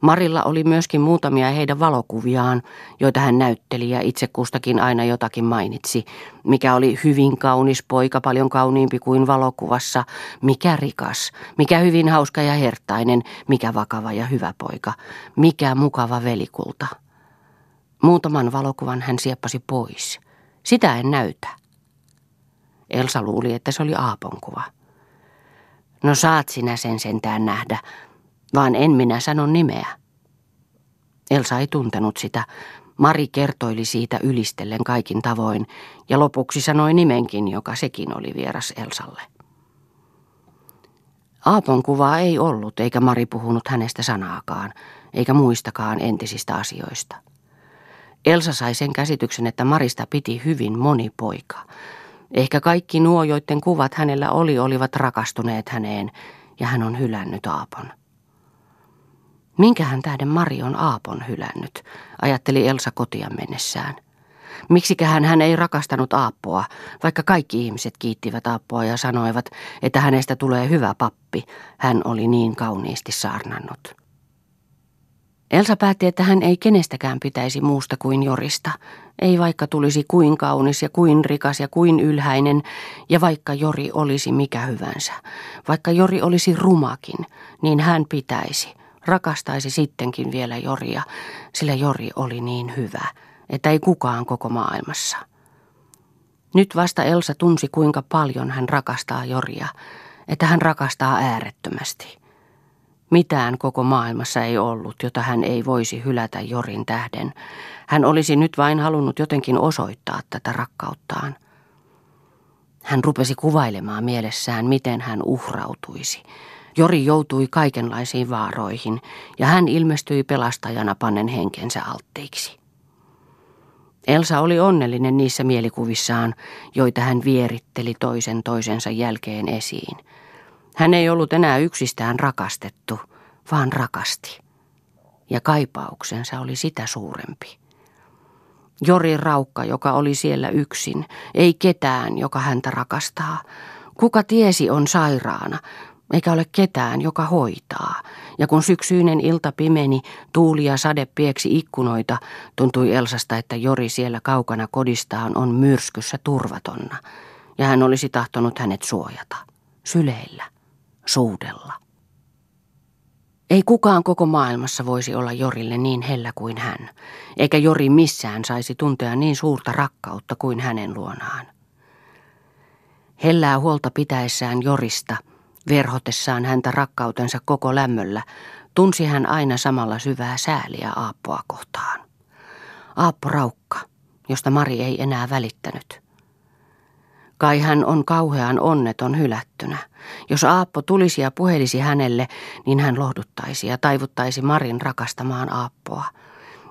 Marilla 0.00 0.42
oli 0.42 0.64
myöskin 0.64 1.00
muutamia 1.00 1.50
heidän 1.50 1.80
valokuviaan, 1.80 2.62
joita 3.00 3.20
hän 3.20 3.38
näytteli 3.38 3.90
ja 3.90 4.00
itse 4.00 4.26
kustakin 4.26 4.80
aina 4.80 5.04
jotakin 5.04 5.44
mainitsi. 5.44 6.04
Mikä 6.44 6.74
oli 6.74 6.98
hyvin 7.04 7.38
kaunis 7.38 7.82
poika, 7.88 8.20
paljon 8.20 8.48
kauniimpi 8.48 8.98
kuin 8.98 9.26
valokuvassa, 9.26 10.04
mikä 10.42 10.76
rikas, 10.76 11.32
mikä 11.58 11.78
hyvin 11.78 12.08
hauska 12.08 12.42
ja 12.42 12.52
hertainen, 12.52 13.22
mikä 13.48 13.74
vakava 13.74 14.12
ja 14.12 14.26
hyvä 14.26 14.54
poika, 14.58 14.92
mikä 15.36 15.74
mukava 15.74 16.24
velikulta. 16.24 16.86
Muutaman 18.02 18.52
valokuvan 18.52 19.00
hän 19.00 19.18
sieppasi 19.18 19.58
pois. 19.66 20.20
Sitä 20.62 20.96
en 20.96 21.10
näytä. 21.10 21.48
Elsa 22.90 23.22
luuli, 23.22 23.54
että 23.54 23.72
se 23.72 23.82
oli 23.82 23.94
Aapon 23.94 24.40
kuva. 24.40 24.62
No 26.04 26.14
saat 26.14 26.48
sinä 26.48 26.76
sen 26.76 26.98
sentään 26.98 27.44
nähdä, 27.44 27.78
vaan 28.54 28.74
en 28.74 28.90
minä 28.90 29.20
sano 29.20 29.46
nimeä. 29.46 29.86
Elsa 31.30 31.58
ei 31.58 31.66
tuntenut 31.66 32.16
sitä. 32.16 32.44
Mari 32.96 33.28
kertoili 33.28 33.84
siitä 33.84 34.20
ylistellen 34.22 34.84
kaikin 34.84 35.22
tavoin 35.22 35.66
ja 36.08 36.18
lopuksi 36.18 36.60
sanoi 36.60 36.94
nimenkin, 36.94 37.48
joka 37.48 37.74
sekin 37.74 38.18
oli 38.18 38.34
vieras 38.36 38.72
Elsalle. 38.76 39.22
Aapon 41.44 41.82
kuvaa 41.82 42.18
ei 42.18 42.38
ollut, 42.38 42.80
eikä 42.80 43.00
Mari 43.00 43.26
puhunut 43.26 43.68
hänestä 43.68 44.02
sanaakaan, 44.02 44.72
eikä 45.14 45.34
muistakaan 45.34 46.00
entisistä 46.00 46.54
asioista. 46.54 47.16
Elsa 48.26 48.52
sai 48.52 48.74
sen 48.74 48.92
käsityksen, 48.92 49.46
että 49.46 49.64
Marista 49.64 50.06
piti 50.10 50.42
hyvin 50.44 50.78
moni 50.78 51.10
poika. 51.16 51.58
Ehkä 52.34 52.60
kaikki 52.60 53.00
nuo, 53.00 53.24
joiden 53.24 53.60
kuvat 53.60 53.94
hänellä 53.94 54.30
oli, 54.30 54.58
olivat 54.58 54.96
rakastuneet 54.96 55.68
häneen, 55.68 56.10
ja 56.60 56.66
hän 56.66 56.82
on 56.82 56.98
hylännyt 56.98 57.46
Aapon. 57.46 57.97
Minkähän 59.58 60.02
tähden 60.02 60.28
Mari 60.28 60.62
on 60.62 60.76
Aapon 60.76 61.24
hylännyt, 61.28 61.82
ajatteli 62.22 62.68
Elsa 62.68 62.90
kotia 62.90 63.28
mennessään. 63.30 63.94
Miksiköhän 64.68 65.24
hän 65.24 65.42
ei 65.42 65.56
rakastanut 65.56 66.12
Aappoa, 66.12 66.64
vaikka 67.02 67.22
kaikki 67.22 67.66
ihmiset 67.66 67.94
kiittivät 67.98 68.46
Aappoa 68.46 68.84
ja 68.84 68.96
sanoivat, 68.96 69.50
että 69.82 70.00
hänestä 70.00 70.36
tulee 70.36 70.68
hyvä 70.68 70.94
pappi. 70.98 71.44
Hän 71.78 72.00
oli 72.04 72.28
niin 72.28 72.56
kauniisti 72.56 73.12
saarnannut. 73.12 73.96
Elsa 75.50 75.76
päätti, 75.76 76.06
että 76.06 76.22
hän 76.22 76.42
ei 76.42 76.56
kenestäkään 76.56 77.20
pitäisi 77.20 77.60
muusta 77.60 77.96
kuin 77.98 78.22
Jorista. 78.22 78.70
Ei 79.18 79.38
vaikka 79.38 79.66
tulisi 79.66 80.04
kuin 80.08 80.38
kaunis 80.38 80.82
ja 80.82 80.88
kuin 80.88 81.24
rikas 81.24 81.60
ja 81.60 81.68
kuin 81.68 82.00
ylhäinen, 82.00 82.62
ja 83.08 83.20
vaikka 83.20 83.54
Jori 83.54 83.90
olisi 83.92 84.32
mikä 84.32 84.60
hyvänsä. 84.60 85.12
Vaikka 85.68 85.90
Jori 85.90 86.22
olisi 86.22 86.56
rumakin, 86.56 87.26
niin 87.62 87.80
hän 87.80 88.04
pitäisi– 88.08 88.74
rakastaisi 89.08 89.70
sittenkin 89.70 90.32
vielä 90.32 90.56
Joria, 90.56 91.02
sillä 91.54 91.74
Jori 91.74 92.10
oli 92.16 92.40
niin 92.40 92.76
hyvä, 92.76 93.04
että 93.50 93.70
ei 93.70 93.78
kukaan 93.78 94.26
koko 94.26 94.48
maailmassa. 94.48 95.16
Nyt 96.54 96.76
vasta 96.76 97.04
Elsa 97.04 97.34
tunsi, 97.34 97.68
kuinka 97.72 98.02
paljon 98.08 98.50
hän 98.50 98.68
rakastaa 98.68 99.24
Joria, 99.24 99.68
että 100.28 100.46
hän 100.46 100.62
rakastaa 100.62 101.16
äärettömästi. 101.16 102.18
Mitään 103.10 103.58
koko 103.58 103.82
maailmassa 103.82 104.44
ei 104.44 104.58
ollut, 104.58 104.96
jota 105.02 105.22
hän 105.22 105.44
ei 105.44 105.64
voisi 105.64 106.04
hylätä 106.04 106.40
Jorin 106.40 106.86
tähden. 106.86 107.32
Hän 107.86 108.04
olisi 108.04 108.36
nyt 108.36 108.58
vain 108.58 108.80
halunnut 108.80 109.18
jotenkin 109.18 109.58
osoittaa 109.58 110.20
tätä 110.30 110.52
rakkauttaan. 110.52 111.36
Hän 112.82 113.04
rupesi 113.04 113.34
kuvailemaan 113.34 114.04
mielessään, 114.04 114.66
miten 114.66 115.00
hän 115.00 115.22
uhrautuisi– 115.22 116.22
Jori 116.78 117.04
joutui 117.04 117.46
kaikenlaisiin 117.50 118.30
vaaroihin 118.30 119.00
ja 119.38 119.46
hän 119.46 119.68
ilmestyi 119.68 120.22
pelastajana 120.22 120.94
pannen 120.94 121.28
henkensä 121.28 121.82
alttiiksi. 121.84 122.58
Elsa 124.06 124.40
oli 124.40 124.60
onnellinen 124.60 125.16
niissä 125.16 125.44
mielikuvissaan, 125.44 126.34
joita 126.74 127.00
hän 127.00 127.20
vieritteli 127.24 127.94
toisen 128.00 128.42
toisensa 128.42 128.90
jälkeen 128.90 129.48
esiin. 129.48 129.96
Hän 130.76 130.94
ei 130.94 131.08
ollut 131.08 131.32
enää 131.32 131.58
yksistään 131.58 132.20
rakastettu, 132.20 133.00
vaan 133.50 133.72
rakasti. 133.72 134.38
Ja 135.30 135.40
kaipauksensa 135.40 136.40
oli 136.40 136.56
sitä 136.56 136.86
suurempi. 136.86 137.58
Jori 138.86 139.16
Raukka, 139.16 139.64
joka 139.64 139.92
oli 139.92 140.14
siellä 140.14 140.48
yksin, 140.48 141.04
ei 141.34 141.54
ketään, 141.54 142.18
joka 142.18 142.38
häntä 142.38 142.70
rakastaa. 142.70 143.42
Kuka 143.94 144.22
tiesi 144.22 144.70
on 144.70 144.86
sairaana, 144.86 145.58
eikä 146.12 146.32
ole 146.32 146.46
ketään, 146.52 147.00
joka 147.00 147.24
hoitaa. 147.24 148.02
Ja 148.38 148.46
kun 148.46 148.62
syksyinen 148.62 149.20
ilta 149.20 149.52
pimeni, 149.52 150.00
tuuli 150.32 150.64
ja 150.64 150.76
sade 150.76 151.06
pieksi 151.14 151.58
ikkunoita, 151.58 152.18
tuntui 152.56 152.94
Elsasta, 152.94 153.36
että 153.36 153.56
Jori 153.56 153.88
siellä 153.88 154.20
kaukana 154.22 154.68
kodistaan 154.70 155.36
on 155.36 155.54
myrskyssä 155.54 156.18
turvatonna, 156.24 156.96
ja 157.58 157.66
hän 157.66 157.82
olisi 157.82 158.08
tahtonut 158.08 158.58
hänet 158.58 158.82
suojata. 158.82 159.36
Syleillä, 159.84 160.44
suudella. 161.06 161.72
Ei 163.50 163.62
kukaan 163.66 164.02
koko 164.02 164.26
maailmassa 164.26 164.86
voisi 164.86 165.14
olla 165.14 165.32
Jorille 165.32 165.78
niin 165.78 166.02
hellä 166.02 166.32
kuin 166.34 166.58
hän, 166.58 166.90
eikä 167.36 167.56
Jori 167.58 167.90
missään 167.90 168.44
saisi 168.44 168.74
tuntea 168.74 169.16
niin 169.16 169.36
suurta 169.36 169.72
rakkautta 169.72 170.36
kuin 170.38 170.60
hänen 170.60 170.94
luonaan. 170.94 171.46
Hellää 173.24 173.58
huolta 173.58 173.90
pitäessään 173.90 174.62
Jorista– 174.62 175.16
Verhotessaan 175.68 176.44
häntä 176.44 176.70
rakkautensa 176.70 177.38
koko 177.44 177.74
lämmöllä, 177.74 178.22
tunsi 178.74 179.04
hän 179.04 179.26
aina 179.26 179.56
samalla 179.56 179.98
syvää 179.98 180.36
sääliä 180.36 180.92
Aappoa 180.96 181.40
kohtaan. 181.46 182.00
Aappo 182.96 183.28
Raukka, 183.28 183.78
josta 184.28 184.50
Mari 184.50 184.82
ei 184.82 185.02
enää 185.02 185.30
välittänyt. 185.30 186.02
Kai 187.38 187.60
hän 187.60 187.84
on 187.84 188.04
kauhean 188.04 188.60
onneton 188.60 189.18
hylättynä. 189.18 189.78
Jos 190.30 190.44
Aappo 190.44 190.82
tulisi 190.82 191.20
ja 191.20 191.30
puhelisi 191.30 191.78
hänelle, 191.78 192.28
niin 192.66 192.80
hän 192.80 192.98
lohduttaisi 192.98 193.66
ja 193.66 193.78
taivuttaisi 193.78 194.42
Marin 194.42 194.80
rakastamaan 194.80 195.52
Aappoa. 195.52 196.04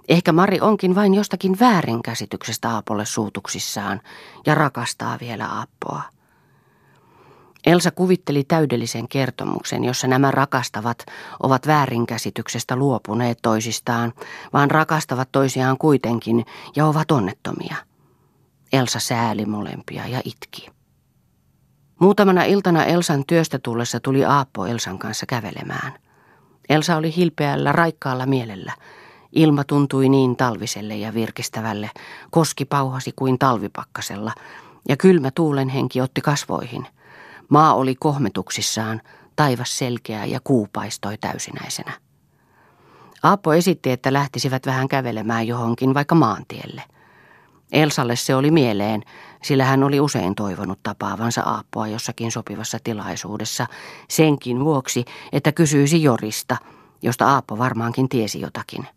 Ehkä 0.07 0.31
Mari 0.31 0.61
onkin 0.61 0.95
vain 0.95 1.13
jostakin 1.13 1.59
väärinkäsityksestä 1.59 2.69
Aapolle 2.69 3.05
suutuksissaan 3.05 4.01
ja 4.45 4.55
rakastaa 4.55 5.17
vielä 5.19 5.47
Aappoa. 5.47 6.16
Elsa 7.67 7.91
kuvitteli 7.91 8.43
täydellisen 8.43 9.07
kertomuksen, 9.07 9.83
jossa 9.83 10.07
nämä 10.07 10.31
rakastavat 10.31 11.05
ovat 11.43 11.67
väärinkäsityksestä 11.67 12.75
luopuneet 12.75 13.39
toisistaan, 13.41 14.13
vaan 14.53 14.71
rakastavat 14.71 15.29
toisiaan 15.31 15.77
kuitenkin 15.77 16.45
ja 16.75 16.85
ovat 16.85 17.11
onnettomia. 17.11 17.75
Elsa 18.73 18.99
sääli 18.99 19.45
molempia 19.45 20.07
ja 20.07 20.21
itki. 20.25 20.69
Muutamana 21.99 22.43
iltana 22.43 22.85
Elsan 22.85 23.23
työstä 23.27 23.59
tullessa 23.59 23.99
tuli 23.99 24.25
Aappo 24.25 24.65
Elsan 24.65 24.99
kanssa 24.99 25.25
kävelemään. 25.25 25.93
Elsa 26.69 26.95
oli 26.95 27.15
hilpeällä, 27.15 27.71
raikkaalla 27.71 28.25
mielellä. 28.25 28.73
Ilma 29.31 29.63
tuntui 29.63 30.09
niin 30.09 30.35
talviselle 30.35 30.95
ja 30.95 31.13
virkistävälle, 31.13 31.89
koski 32.31 32.65
pauhasi 32.65 33.11
kuin 33.15 33.39
talvipakkasella, 33.39 34.31
ja 34.89 34.97
kylmä 34.97 35.31
tuulen 35.31 35.69
henki 35.69 36.01
otti 36.01 36.21
kasvoihin. 36.21 36.87
Maa 37.49 37.73
oli 37.73 37.95
kohmetuksissaan, 37.95 39.01
taivas 39.35 39.77
selkeä 39.77 40.25
ja 40.25 40.39
kuu 40.43 40.67
paistoi 40.73 41.17
täysinäisenä. 41.17 41.91
Aapo 43.23 43.53
esitti, 43.53 43.91
että 43.91 44.13
lähtisivät 44.13 44.65
vähän 44.65 44.87
kävelemään 44.87 45.47
johonkin 45.47 45.93
vaikka 45.93 46.15
maantielle. 46.15 46.83
Elsalle 47.71 48.15
se 48.15 48.35
oli 48.35 48.51
mieleen, 48.51 49.03
sillä 49.43 49.65
hän 49.65 49.83
oli 49.83 49.99
usein 49.99 50.35
toivonut 50.35 50.79
tapaavansa 50.83 51.41
Aappoa 51.41 51.87
jossakin 51.87 52.31
sopivassa 52.31 52.77
tilaisuudessa, 52.83 53.67
senkin 54.09 54.65
vuoksi, 54.65 55.05
että 55.31 55.51
kysyisi 55.51 56.03
Jorista, 56.03 56.57
josta 57.01 57.27
Aappo 57.27 57.57
varmaankin 57.57 58.09
tiesi 58.09 58.41
jotakin. 58.41 58.87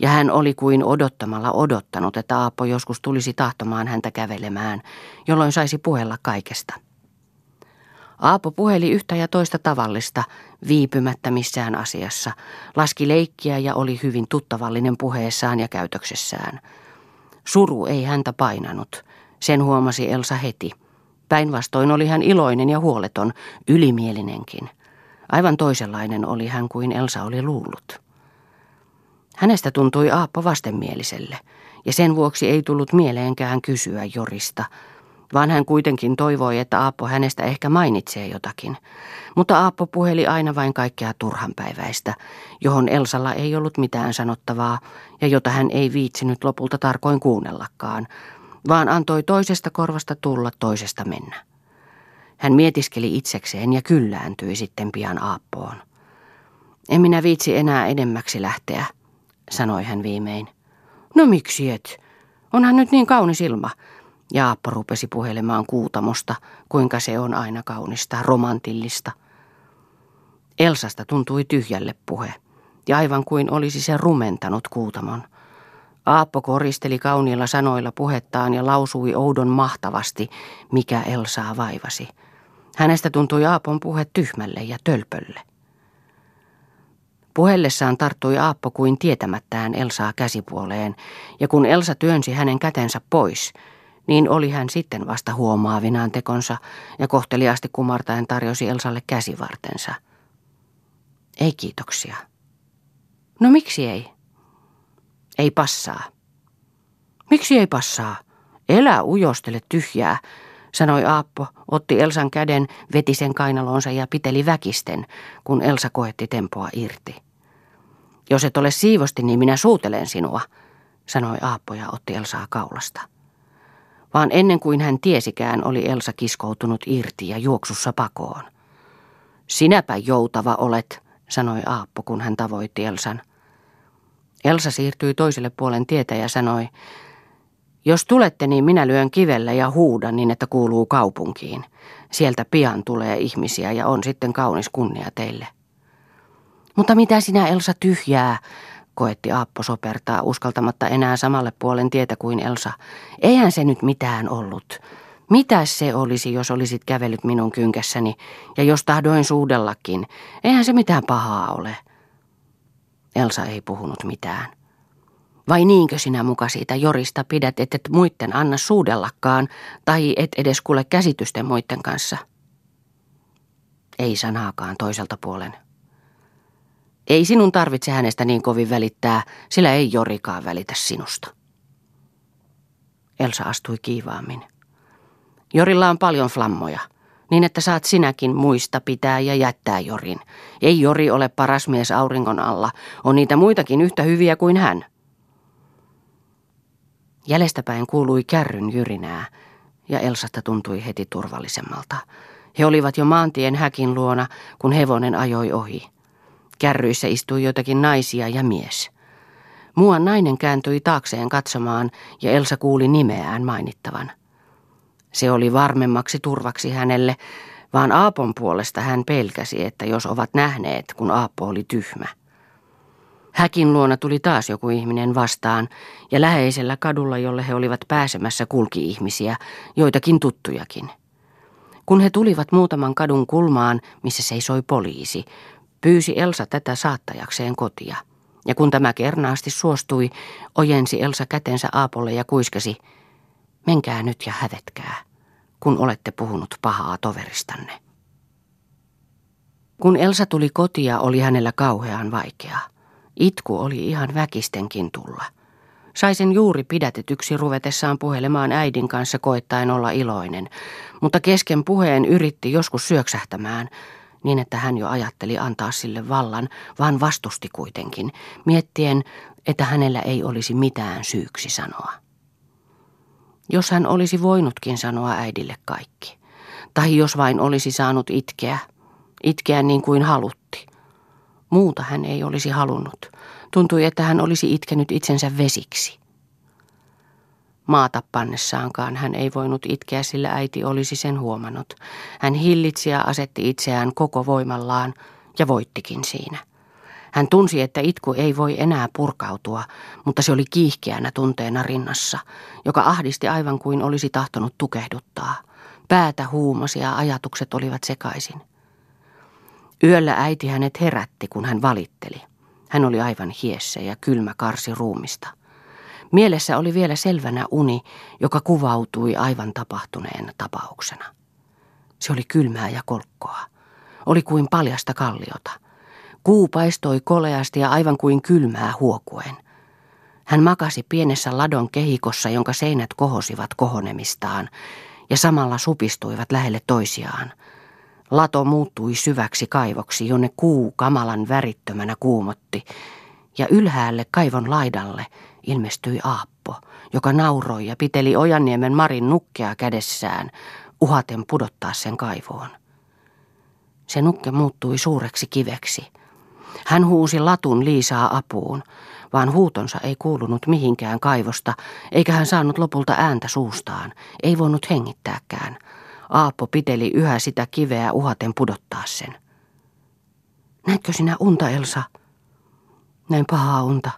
Ja 0.00 0.08
hän 0.08 0.30
oli 0.30 0.54
kuin 0.54 0.84
odottamalla 0.84 1.52
odottanut, 1.52 2.16
että 2.16 2.38
Aappo 2.38 2.64
joskus 2.64 3.00
tulisi 3.00 3.34
tahtomaan 3.34 3.88
häntä 3.88 4.10
kävelemään, 4.10 4.82
jolloin 5.28 5.52
saisi 5.52 5.78
puhella 5.78 6.16
kaikesta. 6.22 6.74
Aapo 8.20 8.50
puheli 8.50 8.90
yhtä 8.90 9.16
ja 9.16 9.28
toista 9.28 9.58
tavallista, 9.58 10.24
viipymättä 10.68 11.30
missään 11.30 11.74
asiassa, 11.74 12.32
laski 12.76 13.08
leikkiä 13.08 13.58
ja 13.58 13.74
oli 13.74 14.00
hyvin 14.02 14.26
tuttavallinen 14.28 14.96
puheessaan 14.96 15.60
ja 15.60 15.68
käytöksessään. 15.68 16.60
Suru 17.44 17.86
ei 17.86 18.04
häntä 18.04 18.32
painanut, 18.32 19.04
sen 19.40 19.64
huomasi 19.64 20.12
Elsa 20.12 20.34
heti. 20.34 20.70
Päinvastoin 21.28 21.90
oli 21.90 22.06
hän 22.06 22.22
iloinen 22.22 22.68
ja 22.68 22.80
huoleton, 22.80 23.32
ylimielinenkin. 23.68 24.70
Aivan 25.32 25.56
toisenlainen 25.56 26.26
oli 26.26 26.46
hän 26.46 26.68
kuin 26.68 26.92
Elsa 26.92 27.22
oli 27.22 27.42
luullut. 27.42 28.00
Hänestä 29.36 29.70
tuntui 29.70 30.10
Aappo 30.10 30.44
vastenmieliselle, 30.44 31.38
ja 31.84 31.92
sen 31.92 32.16
vuoksi 32.16 32.48
ei 32.48 32.62
tullut 32.62 32.92
mieleenkään 32.92 33.62
kysyä 33.62 34.02
Jorista– 34.14 34.64
vaan 35.34 35.50
hän 35.50 35.64
kuitenkin 35.64 36.16
toivoi, 36.16 36.58
että 36.58 36.80
Aappo 36.80 37.06
hänestä 37.06 37.42
ehkä 37.42 37.68
mainitsee 37.68 38.26
jotakin. 38.26 38.76
Mutta 39.36 39.58
Aappo 39.58 39.86
puheli 39.86 40.26
aina 40.26 40.54
vain 40.54 40.74
kaikkea 40.74 41.12
turhanpäiväistä, 41.18 42.14
johon 42.60 42.88
Elsalla 42.88 43.34
ei 43.34 43.56
ollut 43.56 43.78
mitään 43.78 44.14
sanottavaa 44.14 44.78
ja 45.20 45.28
jota 45.28 45.50
hän 45.50 45.70
ei 45.70 45.92
viitsinyt 45.92 46.44
lopulta 46.44 46.78
tarkoin 46.78 47.20
kuunnellakaan, 47.20 48.06
vaan 48.68 48.88
antoi 48.88 49.22
toisesta 49.22 49.70
korvasta 49.70 50.16
tulla 50.16 50.50
toisesta 50.58 51.04
mennä. 51.04 51.36
Hän 52.36 52.52
mietiskeli 52.52 53.16
itsekseen 53.16 53.72
ja 53.72 53.82
kyllääntyi 53.82 54.56
sitten 54.56 54.92
pian 54.92 55.22
Aappoon. 55.22 55.74
En 56.88 57.00
minä 57.00 57.22
viitsi 57.22 57.56
enää 57.56 57.86
edemmäksi 57.86 58.42
lähteä, 58.42 58.86
sanoi 59.50 59.84
hän 59.84 60.02
viimein. 60.02 60.48
No 61.14 61.26
miksi 61.26 61.70
et? 61.70 62.00
Onhan 62.52 62.76
nyt 62.76 62.90
niin 62.92 63.06
kaunis 63.06 63.40
ilma. 63.40 63.70
Jaappa 64.34 64.70
rupesi 64.70 65.06
puhelemaan 65.06 65.64
kuutamosta, 65.66 66.34
kuinka 66.68 67.00
se 67.00 67.18
on 67.18 67.34
aina 67.34 67.62
kaunista, 67.64 68.22
romantillista. 68.22 69.12
Elsasta 70.58 71.04
tuntui 71.04 71.44
tyhjälle 71.44 71.94
puhe, 72.06 72.34
ja 72.88 72.96
aivan 72.96 73.24
kuin 73.24 73.50
olisi 73.50 73.80
se 73.80 73.96
rumentanut 73.96 74.68
kuutamon. 74.68 75.22
Aappo 76.06 76.42
koristeli 76.42 76.98
kauniilla 76.98 77.46
sanoilla 77.46 77.92
puhettaan 77.92 78.54
ja 78.54 78.66
lausui 78.66 79.14
oudon 79.14 79.48
mahtavasti, 79.48 80.28
mikä 80.72 81.02
Elsaa 81.02 81.56
vaivasi. 81.56 82.08
Hänestä 82.76 83.10
tuntui 83.10 83.46
Aapon 83.46 83.80
puhe 83.80 84.04
tyhmälle 84.12 84.60
ja 84.60 84.76
tölpölle. 84.84 85.40
Puhellessaan 87.34 87.98
tarttui 87.98 88.38
Aappo 88.38 88.70
kuin 88.70 88.98
tietämättään 88.98 89.74
Elsaa 89.74 90.12
käsipuoleen, 90.16 90.96
ja 91.40 91.48
kun 91.48 91.66
Elsa 91.66 91.94
työnsi 91.94 92.32
hänen 92.32 92.58
kätensä 92.58 93.00
pois– 93.10 93.52
niin 94.10 94.28
oli 94.28 94.50
hän 94.50 94.70
sitten 94.70 95.06
vasta 95.06 95.34
huomaavinaan 95.34 96.10
tekonsa 96.10 96.56
ja 96.98 97.08
kohteliaasti 97.08 97.68
kumartaen 97.72 98.26
tarjosi 98.26 98.68
Elsalle 98.68 99.02
käsivartensa. 99.06 99.94
Ei 101.40 101.52
kiitoksia. 101.52 102.16
No 103.40 103.50
miksi 103.50 103.86
ei? 103.86 104.10
Ei 105.38 105.50
passaa. 105.50 106.02
Miksi 107.30 107.58
ei 107.58 107.66
passaa? 107.66 108.16
Elä 108.68 109.02
ujostele 109.02 109.60
tyhjää, 109.68 110.18
sanoi 110.74 111.04
Aappo, 111.04 111.46
otti 111.70 112.00
Elsan 112.00 112.30
käden, 112.30 112.66
veti 112.92 113.14
sen 113.14 113.34
kainalonsa 113.34 113.90
ja 113.90 114.06
piteli 114.06 114.46
väkisten, 114.46 115.06
kun 115.44 115.62
Elsa 115.62 115.90
koetti 115.90 116.26
tempoa 116.26 116.68
irti. 116.72 117.16
Jos 118.30 118.44
et 118.44 118.56
ole 118.56 118.70
siivosti, 118.70 119.22
niin 119.22 119.38
minä 119.38 119.56
suutelen 119.56 120.06
sinua, 120.06 120.40
sanoi 121.06 121.38
Aappo 121.40 121.74
ja 121.74 121.88
otti 121.92 122.14
Elsaa 122.14 122.46
kaulasta 122.48 123.09
vaan 124.14 124.28
ennen 124.32 124.60
kuin 124.60 124.80
hän 124.80 125.00
tiesikään, 125.00 125.64
oli 125.64 125.88
Elsa 125.88 126.12
kiskoutunut 126.12 126.80
irti 126.86 127.28
ja 127.28 127.38
juoksussa 127.38 127.92
pakoon. 127.92 128.42
Sinäpä 129.46 129.96
joutava 129.96 130.54
olet, 130.54 131.02
sanoi 131.28 131.60
Aappo, 131.66 132.02
kun 132.02 132.20
hän 132.20 132.36
tavoitti 132.36 132.84
Elsan. 132.84 133.20
Elsa 134.44 134.70
siirtyi 134.70 135.14
toiselle 135.14 135.50
puolen 135.56 135.86
tietä 135.86 136.14
ja 136.14 136.28
sanoi, 136.28 136.68
jos 137.84 138.04
tulette, 138.04 138.46
niin 138.46 138.64
minä 138.64 138.86
lyön 138.86 139.10
kivellä 139.10 139.52
ja 139.52 139.70
huudan 139.70 140.16
niin, 140.16 140.30
että 140.30 140.46
kuuluu 140.46 140.86
kaupunkiin. 140.86 141.64
Sieltä 142.12 142.44
pian 142.50 142.84
tulee 142.84 143.18
ihmisiä 143.18 143.72
ja 143.72 143.86
on 143.86 144.04
sitten 144.04 144.32
kaunis 144.32 144.68
kunnia 144.72 145.08
teille. 145.14 145.46
Mutta 146.76 146.94
mitä 146.94 147.20
sinä 147.20 147.48
Elsa 147.48 147.72
tyhjää, 147.80 148.38
koetti 148.94 149.32
Aappo 149.32 149.62
sopertaa 149.62 150.22
uskaltamatta 150.22 150.88
enää 150.88 151.16
samalle 151.16 151.52
puolen 151.58 151.90
tietä 151.90 152.16
kuin 152.16 152.40
Elsa. 152.40 152.72
Eihän 153.22 153.52
se 153.52 153.64
nyt 153.64 153.82
mitään 153.82 154.28
ollut. 154.28 154.80
Mitä 155.30 155.64
se 155.64 155.94
olisi, 155.94 156.32
jos 156.32 156.50
olisit 156.50 156.84
kävellyt 156.84 157.24
minun 157.24 157.52
kynkässäni, 157.52 158.14
ja 158.56 158.64
jos 158.64 158.84
tahdoin 158.84 159.24
suudellakin? 159.24 160.06
Eihän 160.44 160.64
se 160.64 160.72
mitään 160.72 161.02
pahaa 161.06 161.54
ole. 161.54 161.76
Elsa 163.16 163.44
ei 163.44 163.60
puhunut 163.60 164.04
mitään. 164.04 164.46
Vai 165.48 165.64
niinkö 165.64 165.98
sinä 165.98 166.22
muka 166.22 166.48
siitä 166.48 166.76
Jorista 166.76 167.24
pidät, 167.24 167.60
et 167.60 167.74
et 167.74 167.88
muitten 167.90 168.36
anna 168.36 168.56
suudellakaan, 168.56 169.48
tai 169.84 170.14
et 170.16 170.30
edes 170.36 170.60
kuule 170.60 170.84
käsitysten 170.84 171.46
muitten 171.46 171.82
kanssa? 171.82 172.16
Ei 173.98 174.16
sanaakaan 174.16 174.76
toiselta 174.78 175.18
puolen. 175.20 175.69
Ei 177.10 177.24
sinun 177.24 177.52
tarvitse 177.52 177.90
hänestä 177.90 178.24
niin 178.24 178.42
kovin 178.42 178.70
välittää, 178.70 179.22
sillä 179.48 179.74
ei 179.74 179.92
Jorikaan 179.92 180.44
välitä 180.44 180.72
sinusta. 180.76 181.34
Elsa 183.20 183.44
astui 183.44 183.76
kiivaammin. 183.82 184.44
Jorilla 185.54 185.90
on 185.90 185.98
paljon 185.98 186.28
flammoja, 186.28 186.80
niin 187.30 187.44
että 187.44 187.60
saat 187.60 187.84
sinäkin 187.84 188.36
muista 188.36 188.80
pitää 188.80 189.20
ja 189.20 189.34
jättää 189.34 189.80
Jorin. 189.80 190.20
Ei 190.62 190.80
Jori 190.80 191.10
ole 191.10 191.28
paras 191.28 191.68
mies 191.68 191.90
auringon 191.90 192.38
alla, 192.38 192.70
on 193.04 193.16
niitä 193.16 193.36
muitakin 193.36 193.80
yhtä 193.80 194.02
hyviä 194.02 194.36
kuin 194.36 194.56
hän. 194.56 194.84
Jäljestäpäin 197.26 197.86
kuului 197.86 198.24
kärryn 198.24 198.72
jyrinää, 198.72 199.26
ja 199.88 200.00
Elsasta 200.00 200.42
tuntui 200.42 200.84
heti 200.84 201.06
turvallisemmalta. 201.10 201.96
He 202.58 202.66
olivat 202.66 202.96
jo 202.96 203.04
maantien 203.04 203.54
häkin 203.54 203.94
luona, 203.94 204.26
kun 204.58 204.72
hevonen 204.72 205.14
ajoi 205.14 205.52
ohi. 205.52 205.99
Kärryissä 206.60 207.08
istui 207.08 207.42
jotakin 207.42 207.82
naisia 207.82 208.28
ja 208.28 208.42
mies. 208.42 208.90
Muuan 209.74 210.04
nainen 210.04 210.38
kääntyi 210.38 210.80
taakseen 210.80 211.28
katsomaan 211.28 211.90
ja 212.22 212.30
Elsa 212.30 212.56
kuuli 212.56 212.88
nimeään 212.88 213.44
mainittavan. 213.44 214.12
Se 215.12 215.30
oli 215.30 215.52
varmemmaksi 215.52 216.18
turvaksi 216.22 216.70
hänelle, 216.70 217.16
vaan 217.72 217.92
Aapon 217.92 218.32
puolesta 218.34 218.80
hän 218.80 219.04
pelkäsi, 219.06 219.64
että 219.64 219.84
jos 219.84 220.06
ovat 220.06 220.30
nähneet, 220.34 220.94
kun 220.96 221.10
Aapo 221.10 221.46
oli 221.46 221.64
tyhmä. 221.68 222.06
Häkin 223.32 223.72
luona 223.72 223.96
tuli 223.96 224.18
taas 224.18 224.50
joku 224.50 224.68
ihminen 224.68 225.14
vastaan, 225.14 225.68
ja 226.10 226.20
läheisellä 226.20 226.76
kadulla, 226.76 227.18
jolle 227.18 227.48
he 227.48 227.54
olivat 227.54 227.80
pääsemässä, 227.88 228.46
kulki 228.46 228.84
ihmisiä, 228.84 229.36
joitakin 229.76 230.20
tuttujakin. 230.20 230.90
Kun 231.86 232.00
he 232.00 232.10
tulivat 232.10 232.52
muutaman 232.52 232.94
kadun 232.94 233.26
kulmaan, 233.26 233.80
missä 234.02 234.22
seisoi 234.22 234.62
poliisi, 234.62 235.24
Pyysi 235.80 236.20
Elsa 236.20 236.46
tätä 236.46 236.74
saattajakseen 236.74 237.56
kotia. 237.56 237.96
Ja 238.46 238.54
kun 238.54 238.70
tämä 238.70 238.92
kernaasti 238.92 239.50
suostui, 239.50 240.10
ojensi 240.54 241.02
Elsa 241.02 241.26
kätensä 241.26 241.68
Aapolle 241.72 242.12
ja 242.12 242.24
kuiskasi, 242.24 242.76
menkää 243.66 244.02
nyt 244.02 244.22
ja 244.26 244.32
hävetkää, 244.36 244.94
kun 245.60 245.78
olette 245.78 246.10
puhunut 246.10 246.54
pahaa 246.62 246.98
toveristanne. 247.00 247.72
Kun 249.80 249.96
Elsa 249.96 250.26
tuli 250.26 250.48
kotia, 250.52 251.00
oli 251.00 251.18
hänellä 251.18 251.52
kauhean 251.52 252.10
vaikeaa. 252.10 252.66
Itku 253.16 253.58
oli 253.58 253.88
ihan 253.88 254.14
väkistenkin 254.14 254.90
tulla. 254.92 255.24
Sai 255.96 256.14
sen 256.14 256.32
juuri 256.32 256.64
pidätetyksi 256.64 257.36
ruvetessaan 257.36 257.98
puhelemaan 257.98 258.52
äidin 258.52 258.88
kanssa 258.88 259.18
koettaen 259.18 259.70
olla 259.70 259.90
iloinen, 259.90 260.48
mutta 261.00 261.20
kesken 261.20 261.64
puheen 261.64 262.04
yritti 262.04 262.52
joskus 262.52 262.88
syöksähtämään– 262.88 263.68
niin 264.24 264.38
että 264.38 264.56
hän 264.56 264.78
jo 264.78 264.88
ajatteli 264.88 265.38
antaa 265.38 265.72
sille 265.72 266.08
vallan, 266.08 266.48
vaan 266.78 267.00
vastusti 267.00 267.48
kuitenkin, 267.52 268.12
miettien, 268.46 269.02
että 269.46 269.64
hänellä 269.64 270.00
ei 270.00 270.24
olisi 270.24 270.54
mitään 270.54 271.04
syyksi 271.04 271.50
sanoa. 271.50 271.92
Jos 273.48 273.70
hän 273.70 273.86
olisi 273.86 274.22
voinutkin 274.22 274.78
sanoa 274.78 275.10
äidille 275.10 275.54
kaikki, 275.64 276.18
tai 276.74 276.96
jos 276.96 277.16
vain 277.16 277.40
olisi 277.40 277.70
saanut 277.70 278.10
itkeä, 278.10 278.58
itkeä 279.22 279.62
niin 279.62 279.82
kuin 279.82 280.02
halutti. 280.02 280.66
Muuta 281.50 281.82
hän 281.82 282.04
ei 282.04 282.22
olisi 282.22 282.50
halunnut. 282.50 283.06
Tuntui, 283.52 283.84
että 283.84 284.02
hän 284.02 284.20
olisi 284.20 284.54
itkenyt 284.54 284.92
itsensä 284.92 285.38
vesiksi. 285.38 285.99
Maata 287.70 288.02
pannessaankaan 288.12 288.96
hän 288.96 289.14
ei 289.14 289.30
voinut 289.34 289.62
itkeä, 289.68 290.02
sillä 290.02 290.32
äiti 290.32 290.64
olisi 290.64 290.96
sen 290.96 291.20
huomannut. 291.20 291.74
Hän 292.20 292.34
hillitsi 292.34 292.90
ja 292.90 293.00
asetti 293.00 293.50
itseään 293.50 293.94
koko 293.94 294.26
voimallaan 294.26 294.94
ja 295.38 295.48
voittikin 295.48 296.04
siinä. 296.04 296.38
Hän 297.12 297.28
tunsi, 297.28 297.60
että 297.60 297.80
itku 297.80 298.12
ei 298.12 298.36
voi 298.36 298.60
enää 298.60 298.88
purkautua, 298.96 299.64
mutta 300.04 300.22
se 300.22 300.32
oli 300.32 300.44
kiihkeänä 300.50 301.10
tunteena 301.14 301.62
rinnassa, 301.62 302.18
joka 302.64 302.82
ahdisti 302.82 303.28
aivan 303.28 303.58
kuin 303.58 303.82
olisi 303.82 304.10
tahtonut 304.10 304.54
tukehduttaa. 304.58 305.34
Päätä 305.88 306.28
huumasi 306.28 306.78
ja 306.78 306.96
ajatukset 306.96 307.54
olivat 307.54 307.84
sekaisin. 307.84 308.40
Yöllä 309.84 310.14
äiti 310.18 310.46
hänet 310.46 310.80
herätti, 310.80 311.28
kun 311.28 311.44
hän 311.44 311.62
valitteli. 311.62 312.22
Hän 312.68 312.84
oli 312.84 313.00
aivan 313.00 313.30
hiessä 313.42 313.80
ja 313.80 313.96
kylmä 314.00 314.34
karsi 314.36 314.74
ruumista. 314.74 315.39
Mielessä 316.12 316.58
oli 316.58 316.74
vielä 316.74 316.96
selvänä 316.96 317.46
uni, 317.50 317.80
joka 318.20 318.40
kuvautui 318.40 319.16
aivan 319.16 319.52
tapahtuneen 319.54 320.32
tapauksena. 320.38 321.04
Se 321.98 322.12
oli 322.12 322.22
kylmää 322.28 322.68
ja 322.68 322.80
kolkkoa. 322.84 323.38
Oli 324.06 324.22
kuin 324.22 324.46
paljasta 324.50 324.94
kalliota. 324.94 325.50
Kuu 326.24 326.48
paistoi 326.48 327.00
koleasti 327.04 327.60
ja 327.60 327.70
aivan 327.70 327.96
kuin 327.98 328.22
kylmää 328.22 328.72
huokuen. 328.80 329.36
Hän 330.24 330.42
makasi 330.42 330.86
pienessä 330.88 331.38
ladon 331.38 331.70
kehikossa, 331.70 332.28
jonka 332.28 332.52
seinät 332.52 332.94
kohosivat 332.96 333.54
kohonemistaan, 333.54 334.48
ja 335.10 335.16
samalla 335.16 335.58
supistuivat 335.58 336.32
lähelle 336.32 336.60
toisiaan. 336.66 337.32
Lato 338.10 338.44
muuttui 338.44 338.94
syväksi 338.94 339.46
kaivoksi, 339.46 340.08
jonne 340.08 340.30
kuu 340.36 340.72
kamalan 340.76 341.28
värittömänä 341.28 341.94
kuumotti, 342.00 342.64
ja 343.38 343.46
ylhäälle 343.50 344.06
kaivon 344.10 344.50
laidalle 344.50 345.06
ilmestyi 345.46 346.00
Aappo, 346.04 346.54
joka 346.92 347.12
nauroi 347.12 347.66
ja 347.66 347.76
piteli 347.76 348.16
Ojanniemen 348.16 348.72
Marin 348.72 349.10
nukkea 349.10 349.56
kädessään, 349.56 350.30
uhaten 350.80 351.24
pudottaa 351.28 351.72
sen 351.72 351.96
kaivoon. 351.96 352.48
Se 353.86 354.02
nukke 354.02 354.30
muuttui 354.30 354.78
suureksi 354.78 355.26
kiveksi. 355.26 355.86
Hän 356.66 356.86
huusi 356.86 357.18
latun 357.18 357.64
Liisaa 357.64 358.16
apuun, 358.16 358.62
vaan 359.12 359.32
huutonsa 359.32 359.78
ei 359.82 359.96
kuulunut 359.98 360.46
mihinkään 360.46 361.00
kaivosta, 361.00 361.54
eikä 361.92 362.12
hän 362.12 362.26
saanut 362.26 362.58
lopulta 362.58 362.94
ääntä 362.98 363.28
suustaan, 363.28 363.92
ei 364.22 364.38
voinut 364.38 364.70
hengittääkään. 364.70 365.56
Aappo 366.08 366.46
piteli 366.46 366.90
yhä 366.94 367.18
sitä 367.18 367.46
kiveä 367.50 367.92
uhaten 367.92 368.32
pudottaa 368.36 368.82
sen. 368.86 369.18
Näetkö 370.66 370.92
sinä 370.92 371.16
unta, 371.20 371.50
Elsa? 371.50 371.82
Näin 373.08 373.24
pahaa 373.30 373.62
unta. 373.62 373.90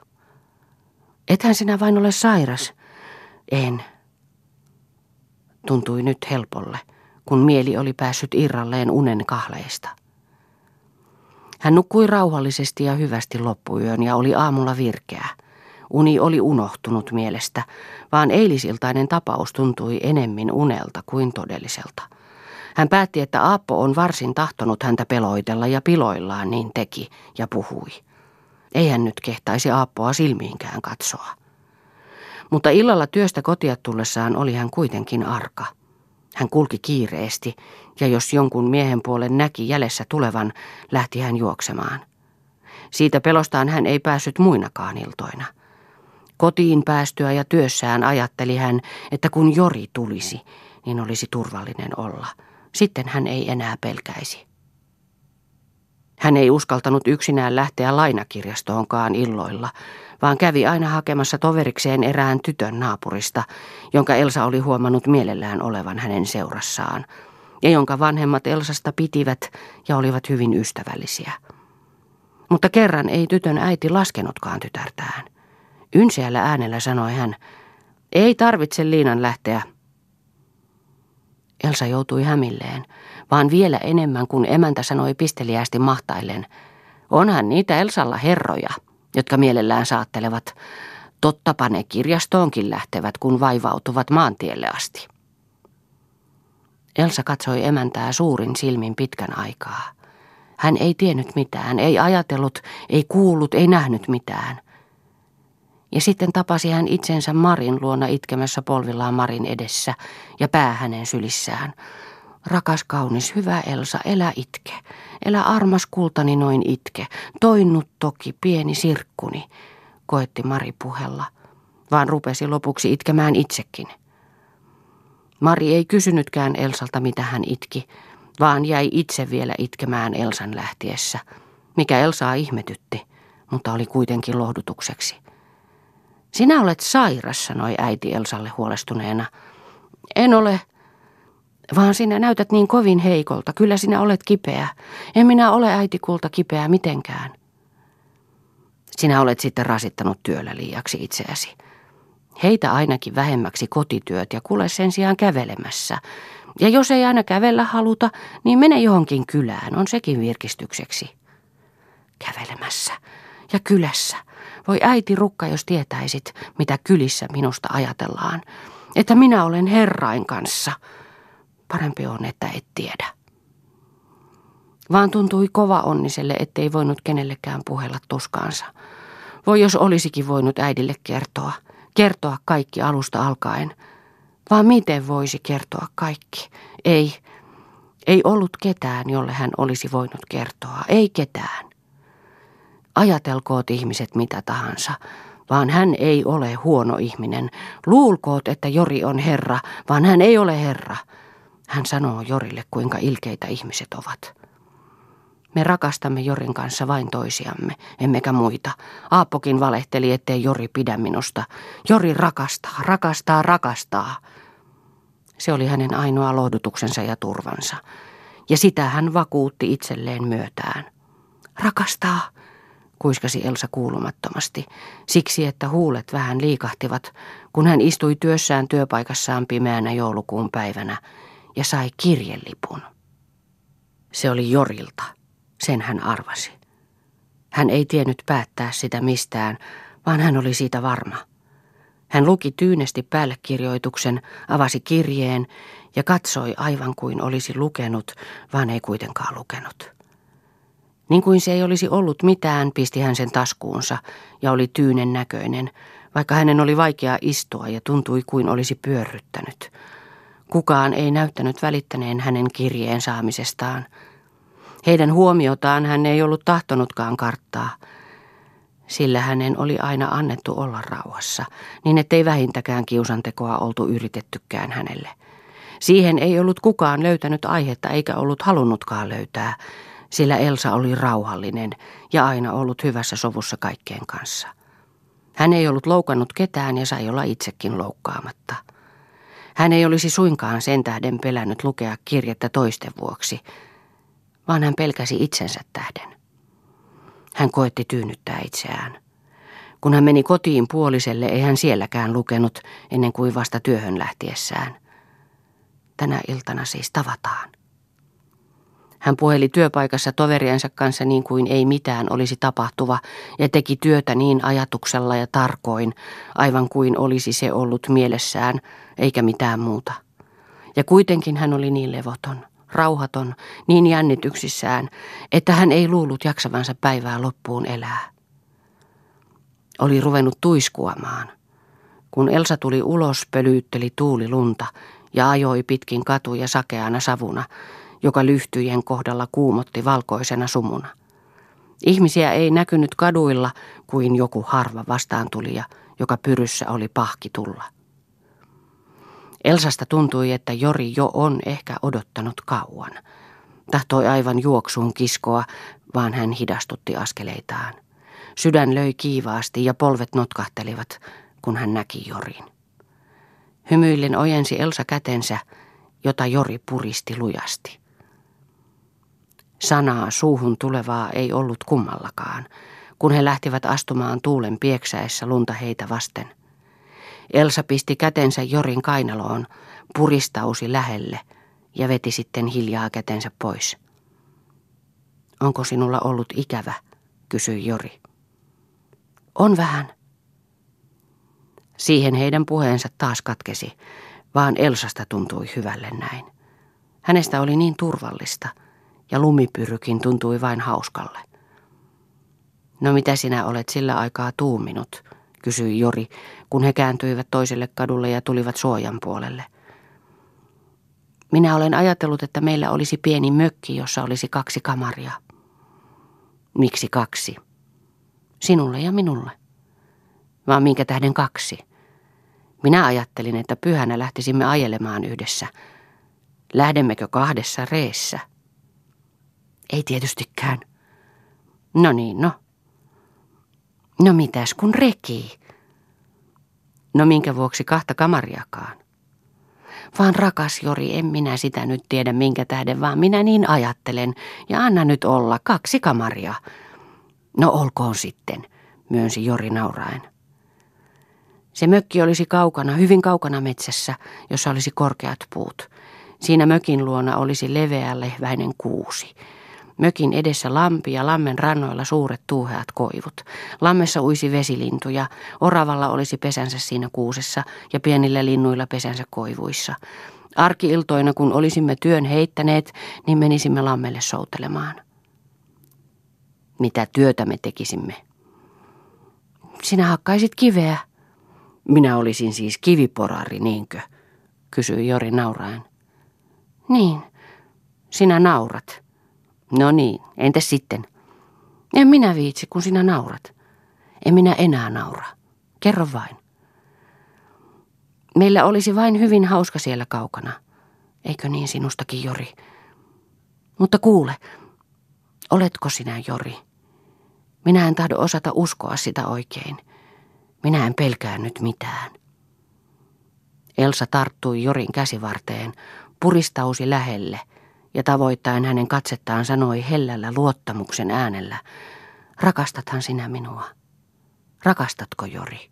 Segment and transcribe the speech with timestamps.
[1.32, 2.72] Ethän sinä vain ole sairas.
[3.52, 3.84] En.
[5.66, 6.78] Tuntui nyt helpolle,
[7.24, 9.88] kun mieli oli päässyt irralleen unen kahleista.
[11.60, 15.26] Hän nukkui rauhallisesti ja hyvästi loppuyön ja oli aamulla virkeä.
[15.90, 17.62] Uni oli unohtunut mielestä,
[18.12, 22.02] vaan eilisiltainen tapaus tuntui enemmän unelta kuin todelliselta.
[22.76, 27.90] Hän päätti, että Aappo on varsin tahtonut häntä peloitella ja piloillaan niin teki ja puhui.
[28.74, 31.26] Ei hän nyt kehtaisi Aappoa silmiinkään katsoa.
[32.50, 35.64] Mutta illalla työstä kotia tullessaan oli hän kuitenkin arka.
[36.34, 37.56] Hän kulki kiireesti,
[38.00, 40.52] ja jos jonkun miehen puolen näki jäljessä tulevan,
[40.92, 42.00] lähti hän juoksemaan.
[42.90, 45.44] Siitä pelostaan hän ei päässyt muinakaan iltoina.
[46.36, 48.80] Kotiin päästyä ja työssään ajatteli hän,
[49.10, 50.40] että kun Jori tulisi,
[50.86, 52.26] niin olisi turvallinen olla.
[52.74, 54.51] Sitten hän ei enää pelkäisi.
[56.22, 59.68] Hän ei uskaltanut yksinään lähteä lainakirjastoonkaan illoilla,
[60.22, 63.42] vaan kävi aina hakemassa toverikseen erään tytön naapurista,
[63.92, 67.04] jonka Elsa oli huomannut mielellään olevan hänen seurassaan,
[67.62, 69.50] ja jonka vanhemmat Elsasta pitivät
[69.88, 71.32] ja olivat hyvin ystävällisiä.
[72.48, 75.24] Mutta kerran ei tytön äiti laskenutkaan tytärtään.
[75.94, 77.36] Ynseällä äänellä sanoi hän,
[78.12, 79.62] ei tarvitse Liinan lähteä.
[81.64, 82.84] Elsa joutui hämilleen,
[83.32, 86.46] vaan vielä enemmän kuin emäntä sanoi pisteliästi mahtaillen.
[87.10, 88.68] Onhan niitä Elsalla herroja,
[89.16, 90.54] jotka mielellään saattelevat.
[91.20, 95.08] Tottapa ne kirjastoonkin lähtevät, kun vaivautuvat maantielle asti.
[96.98, 99.90] Elsa katsoi emäntää suurin silmin pitkän aikaa.
[100.56, 104.60] Hän ei tiennyt mitään, ei ajatellut, ei kuullut, ei nähnyt mitään.
[105.92, 109.94] Ja sitten tapasi hän itsensä Marin luona itkemässä polvillaan Marin edessä
[110.40, 111.72] ja pää hänen sylissään.
[112.46, 114.72] Rakas kaunis, hyvä Elsa, elä itke.
[115.24, 117.06] Elä armas kultani noin itke.
[117.40, 119.44] Toinnut toki pieni sirkkuni,
[120.06, 121.24] koetti Mari puhella,
[121.90, 123.86] vaan rupesi lopuksi itkemään itsekin.
[125.40, 127.88] Mari ei kysynytkään Elsalta, mitä hän itki,
[128.40, 131.18] vaan jäi itse vielä itkemään Elsan lähtiessä,
[131.76, 133.06] mikä Elsaa ihmetytti,
[133.50, 135.16] mutta oli kuitenkin lohdutukseksi.
[136.32, 139.24] Sinä olet sairas, sanoi äiti Elsalle huolestuneena.
[140.16, 140.60] En ole,
[141.76, 143.52] vaan sinä näytät niin kovin heikolta.
[143.52, 144.68] Kyllä sinä olet kipeä.
[145.14, 147.30] En minä ole äitikulta kipeä mitenkään.
[148.96, 151.56] Sinä olet sitten rasittanut työllä liiaksi itseäsi.
[152.42, 155.98] Heitä ainakin vähemmäksi kotityöt ja kuule sen sijaan kävelemässä.
[156.60, 158.10] Ja jos ei aina kävellä haluta,
[158.44, 161.10] niin mene johonkin kylään, on sekin virkistykseksi.
[162.18, 162.92] Kävelemässä
[163.52, 164.16] ja kylässä.
[164.68, 168.42] Voi äiti rukka, jos tietäisit, mitä kylissä minusta ajatellaan.
[168.96, 170.72] Että minä olen herrain kanssa–
[171.72, 173.06] Parempi on, että et tiedä.
[174.92, 178.64] Vaan tuntui kova onniselle, ettei voinut kenellekään puhella tuskaansa.
[179.46, 181.52] Voi jos olisikin voinut äidille kertoa.
[181.94, 183.74] Kertoa kaikki alusta alkaen.
[184.50, 186.48] Vaan miten voisi kertoa kaikki?
[186.84, 187.14] Ei.
[188.06, 191.64] Ei ollut ketään, jolle hän olisi voinut kertoa, ei ketään.
[192.94, 194.92] Ajatelkoot ihmiset mitä tahansa,
[195.50, 197.50] vaan hän ei ole huono ihminen.
[197.86, 199.58] Luulkoot, että Jori on herra,
[199.88, 200.96] vaan hän ei ole herra.
[201.72, 204.34] Hän sanoo Jorille, kuinka ilkeitä ihmiset ovat.
[205.54, 208.70] Me rakastamme Jorin kanssa vain toisiamme, emmekä muita.
[209.10, 211.44] Aappokin valehteli, ettei Jori pidä minusta.
[211.88, 214.16] Jori rakastaa, rakastaa, rakastaa.
[215.38, 217.76] Se oli hänen ainoa lohdutuksensa ja turvansa.
[218.50, 220.84] Ja sitä hän vakuutti itselleen myötään.
[221.64, 222.20] Rakastaa,
[222.98, 224.66] kuiskasi Elsa kuulumattomasti,
[225.08, 227.12] siksi että huulet vähän liikahtivat,
[227.52, 230.96] kun hän istui työssään työpaikassaan pimeänä joulukuun päivänä
[231.56, 232.82] ja sai kirjelipun.
[234.12, 235.02] Se oli Jorilta,
[235.62, 236.52] sen hän arvasi.
[237.50, 239.58] Hän ei tiennyt päättää sitä mistään,
[240.06, 241.16] vaan hän oli siitä varma.
[242.08, 245.46] Hän luki tyynesti päällekirjoituksen, avasi kirjeen
[245.96, 248.12] ja katsoi aivan kuin olisi lukenut,
[248.52, 249.92] vaan ei kuitenkaan lukenut.
[251.08, 253.98] Niin kuin se ei olisi ollut mitään, pisti hän sen taskuunsa
[254.42, 255.70] ja oli tyynen näköinen,
[256.14, 259.72] vaikka hänen oli vaikea istua ja tuntui kuin olisi pyörryttänyt.
[260.52, 263.86] Kukaan ei näyttänyt välittäneen hänen kirjeen saamisestaan.
[264.86, 267.70] Heidän huomiotaan hän ei ollut tahtonutkaan karttaa,
[268.86, 271.44] sillä hänen oli aina annettu olla rauhassa,
[271.84, 275.08] niin ettei vähintäkään kiusantekoa oltu yritettykään hänelle.
[275.80, 279.56] Siihen ei ollut kukaan löytänyt aihetta eikä ollut halunnutkaan löytää,
[280.10, 281.70] sillä Elsa oli rauhallinen
[282.12, 284.48] ja aina ollut hyvässä sovussa kaikkien kanssa.
[285.34, 288.71] Hän ei ollut loukannut ketään ja sai olla itsekin loukkaamatta.
[289.54, 293.40] Hän ei olisi suinkaan sen tähden pelännyt lukea kirjettä toisten vuoksi,
[294.48, 296.18] vaan hän pelkäsi itsensä tähden.
[297.34, 298.98] Hän koetti tyynnyttää itseään.
[299.80, 302.58] Kun hän meni kotiin puoliselle, ei hän sielläkään lukenut
[302.90, 304.76] ennen kuin vasta työhön lähtiessään.
[305.96, 307.50] Tänä iltana siis tavataan.
[308.98, 312.98] Hän puheli työpaikassa toveriensa kanssa niin kuin ei mitään olisi tapahtuva
[313.38, 315.94] ja teki työtä niin ajatuksella ja tarkoin,
[316.34, 318.60] aivan kuin olisi se ollut mielessään,
[318.98, 319.92] eikä mitään muuta.
[320.76, 323.34] Ja kuitenkin hän oli niin levoton, rauhaton,
[323.66, 324.88] niin jännityksissään,
[325.32, 328.10] että hän ei luullut jaksavansa päivää loppuun elää.
[329.78, 331.30] Oli ruvennut tuiskuamaan.
[332.10, 334.66] Kun Elsa tuli ulos, pölyytteli tuuli lunta
[335.14, 337.44] ja ajoi pitkin katuja sakeana savuna,
[338.02, 340.88] joka lyhtyjen kohdalla kuumotti valkoisena sumuna.
[341.86, 343.50] Ihmisiä ei näkynyt kaduilla
[343.86, 345.64] kuin joku harva vastaantulija,
[345.98, 347.64] joka pyryssä oli pahki tulla.
[349.44, 352.90] Elsasta tuntui, että Jori jo on ehkä odottanut kauan.
[353.70, 355.44] Tahtoi aivan juoksuun kiskoa,
[355.94, 357.74] vaan hän hidastutti askeleitaan.
[358.38, 361.00] Sydän löi kiivaasti ja polvet notkahtelivat,
[361.42, 362.44] kun hän näki Jorin.
[363.70, 365.38] Hymyillen ojensi Elsa kätensä,
[366.04, 367.78] jota Jori puristi lujasti.
[369.58, 372.46] Sanaa suuhun tulevaa ei ollut kummallakaan,
[372.98, 376.30] kun he lähtivät astumaan tuulen pieksäessä lunta heitä vasten.
[377.32, 379.46] Elsa pisti kätensä Jorin kainaloon,
[379.94, 381.20] puristausi lähelle
[381.74, 383.76] ja veti sitten hiljaa kätensä pois.
[385.40, 386.74] Onko sinulla ollut ikävä,
[387.28, 388.00] kysyi Jori.
[389.34, 389.92] On vähän.
[391.76, 393.72] Siihen heidän puheensa taas katkesi,
[394.34, 396.24] vaan Elsasta tuntui hyvälle näin.
[397.02, 398.48] Hänestä oli niin turvallista–
[399.12, 401.18] ja lumipyrykin tuntui vain hauskalle.
[402.80, 405.04] No mitä sinä olet sillä aikaa tuuminut,
[405.42, 406.06] kysyi Jori,
[406.50, 409.44] kun he kääntyivät toiselle kadulle ja tulivat suojan puolelle.
[411.32, 415.12] Minä olen ajatellut, että meillä olisi pieni mökki, jossa olisi kaksi kamaria.
[416.58, 417.36] Miksi kaksi?
[418.42, 419.30] Sinulle ja minulle.
[420.46, 421.58] Vaan minkä tähden kaksi?
[422.62, 425.46] Minä ajattelin, että pyhänä lähtisimme ajelemaan yhdessä.
[426.54, 428.18] Lähdemmekö kahdessa reessä?
[429.72, 430.58] Ei tietystikään.
[431.74, 432.32] No niin, no.
[434.02, 435.38] No mitäs kun reki?
[436.94, 438.76] No minkä vuoksi kahta kamariakaan?
[439.98, 444.14] Vaan rakas Jori, en minä sitä nyt tiedä minkä tähden, vaan minä niin ajattelen.
[444.48, 446.34] Ja anna nyt olla, kaksi kamaria.
[447.36, 448.46] No olkoon sitten,
[448.90, 450.02] myönsi Jori nauraen.
[451.52, 453.94] Se mökki olisi kaukana, hyvin kaukana metsässä,
[454.30, 455.70] jossa olisi korkeat puut.
[456.20, 459.14] Siinä mökin luona olisi leveä lehväinen kuusi.
[459.78, 463.20] Mökin edessä lampi ja lammen rannoilla suuret tuuheat koivut.
[463.60, 465.06] Lammessa uisi vesilintuja,
[465.40, 469.74] oravalla olisi pesänsä siinä kuusessa ja pienillä linnuilla pesänsä koivuissa.
[470.36, 472.72] Arkiiltoina, kun olisimme työn heittäneet,
[473.06, 474.74] niin menisimme lammelle soutelemaan.
[476.58, 477.94] Mitä työtä me tekisimme?
[479.62, 480.78] Sinä hakkaisit kiveä.
[481.68, 483.80] Minä olisin siis kiviporari, niinkö?
[484.50, 485.62] kysyi Jori nauraen.
[486.68, 487.02] Niin,
[487.92, 488.82] Sinä naurat.
[489.58, 490.86] No niin, entä sitten?
[491.74, 493.34] En minä viitsi, kun sinä naurat.
[494.04, 495.06] En minä enää naura.
[495.60, 496.16] Kerro vain.
[498.18, 500.32] Meillä olisi vain hyvin hauska siellä kaukana.
[501.04, 502.32] Eikö niin sinustakin, Jori?
[503.58, 504.16] Mutta kuule,
[505.30, 506.36] oletko sinä Jori?
[507.44, 509.56] Minä en tahdo osata uskoa sitä oikein.
[510.42, 511.90] Minä en pelkää nyt mitään.
[513.58, 515.52] Elsa tarttui Jorin käsivarteen,
[516.00, 517.20] puristausi lähelle
[517.74, 521.36] ja tavoittaen hänen katsettaan sanoi hellällä luottamuksen äänellä,
[522.20, 523.44] rakastathan sinä minua?
[524.44, 525.50] Rakastatko Jori?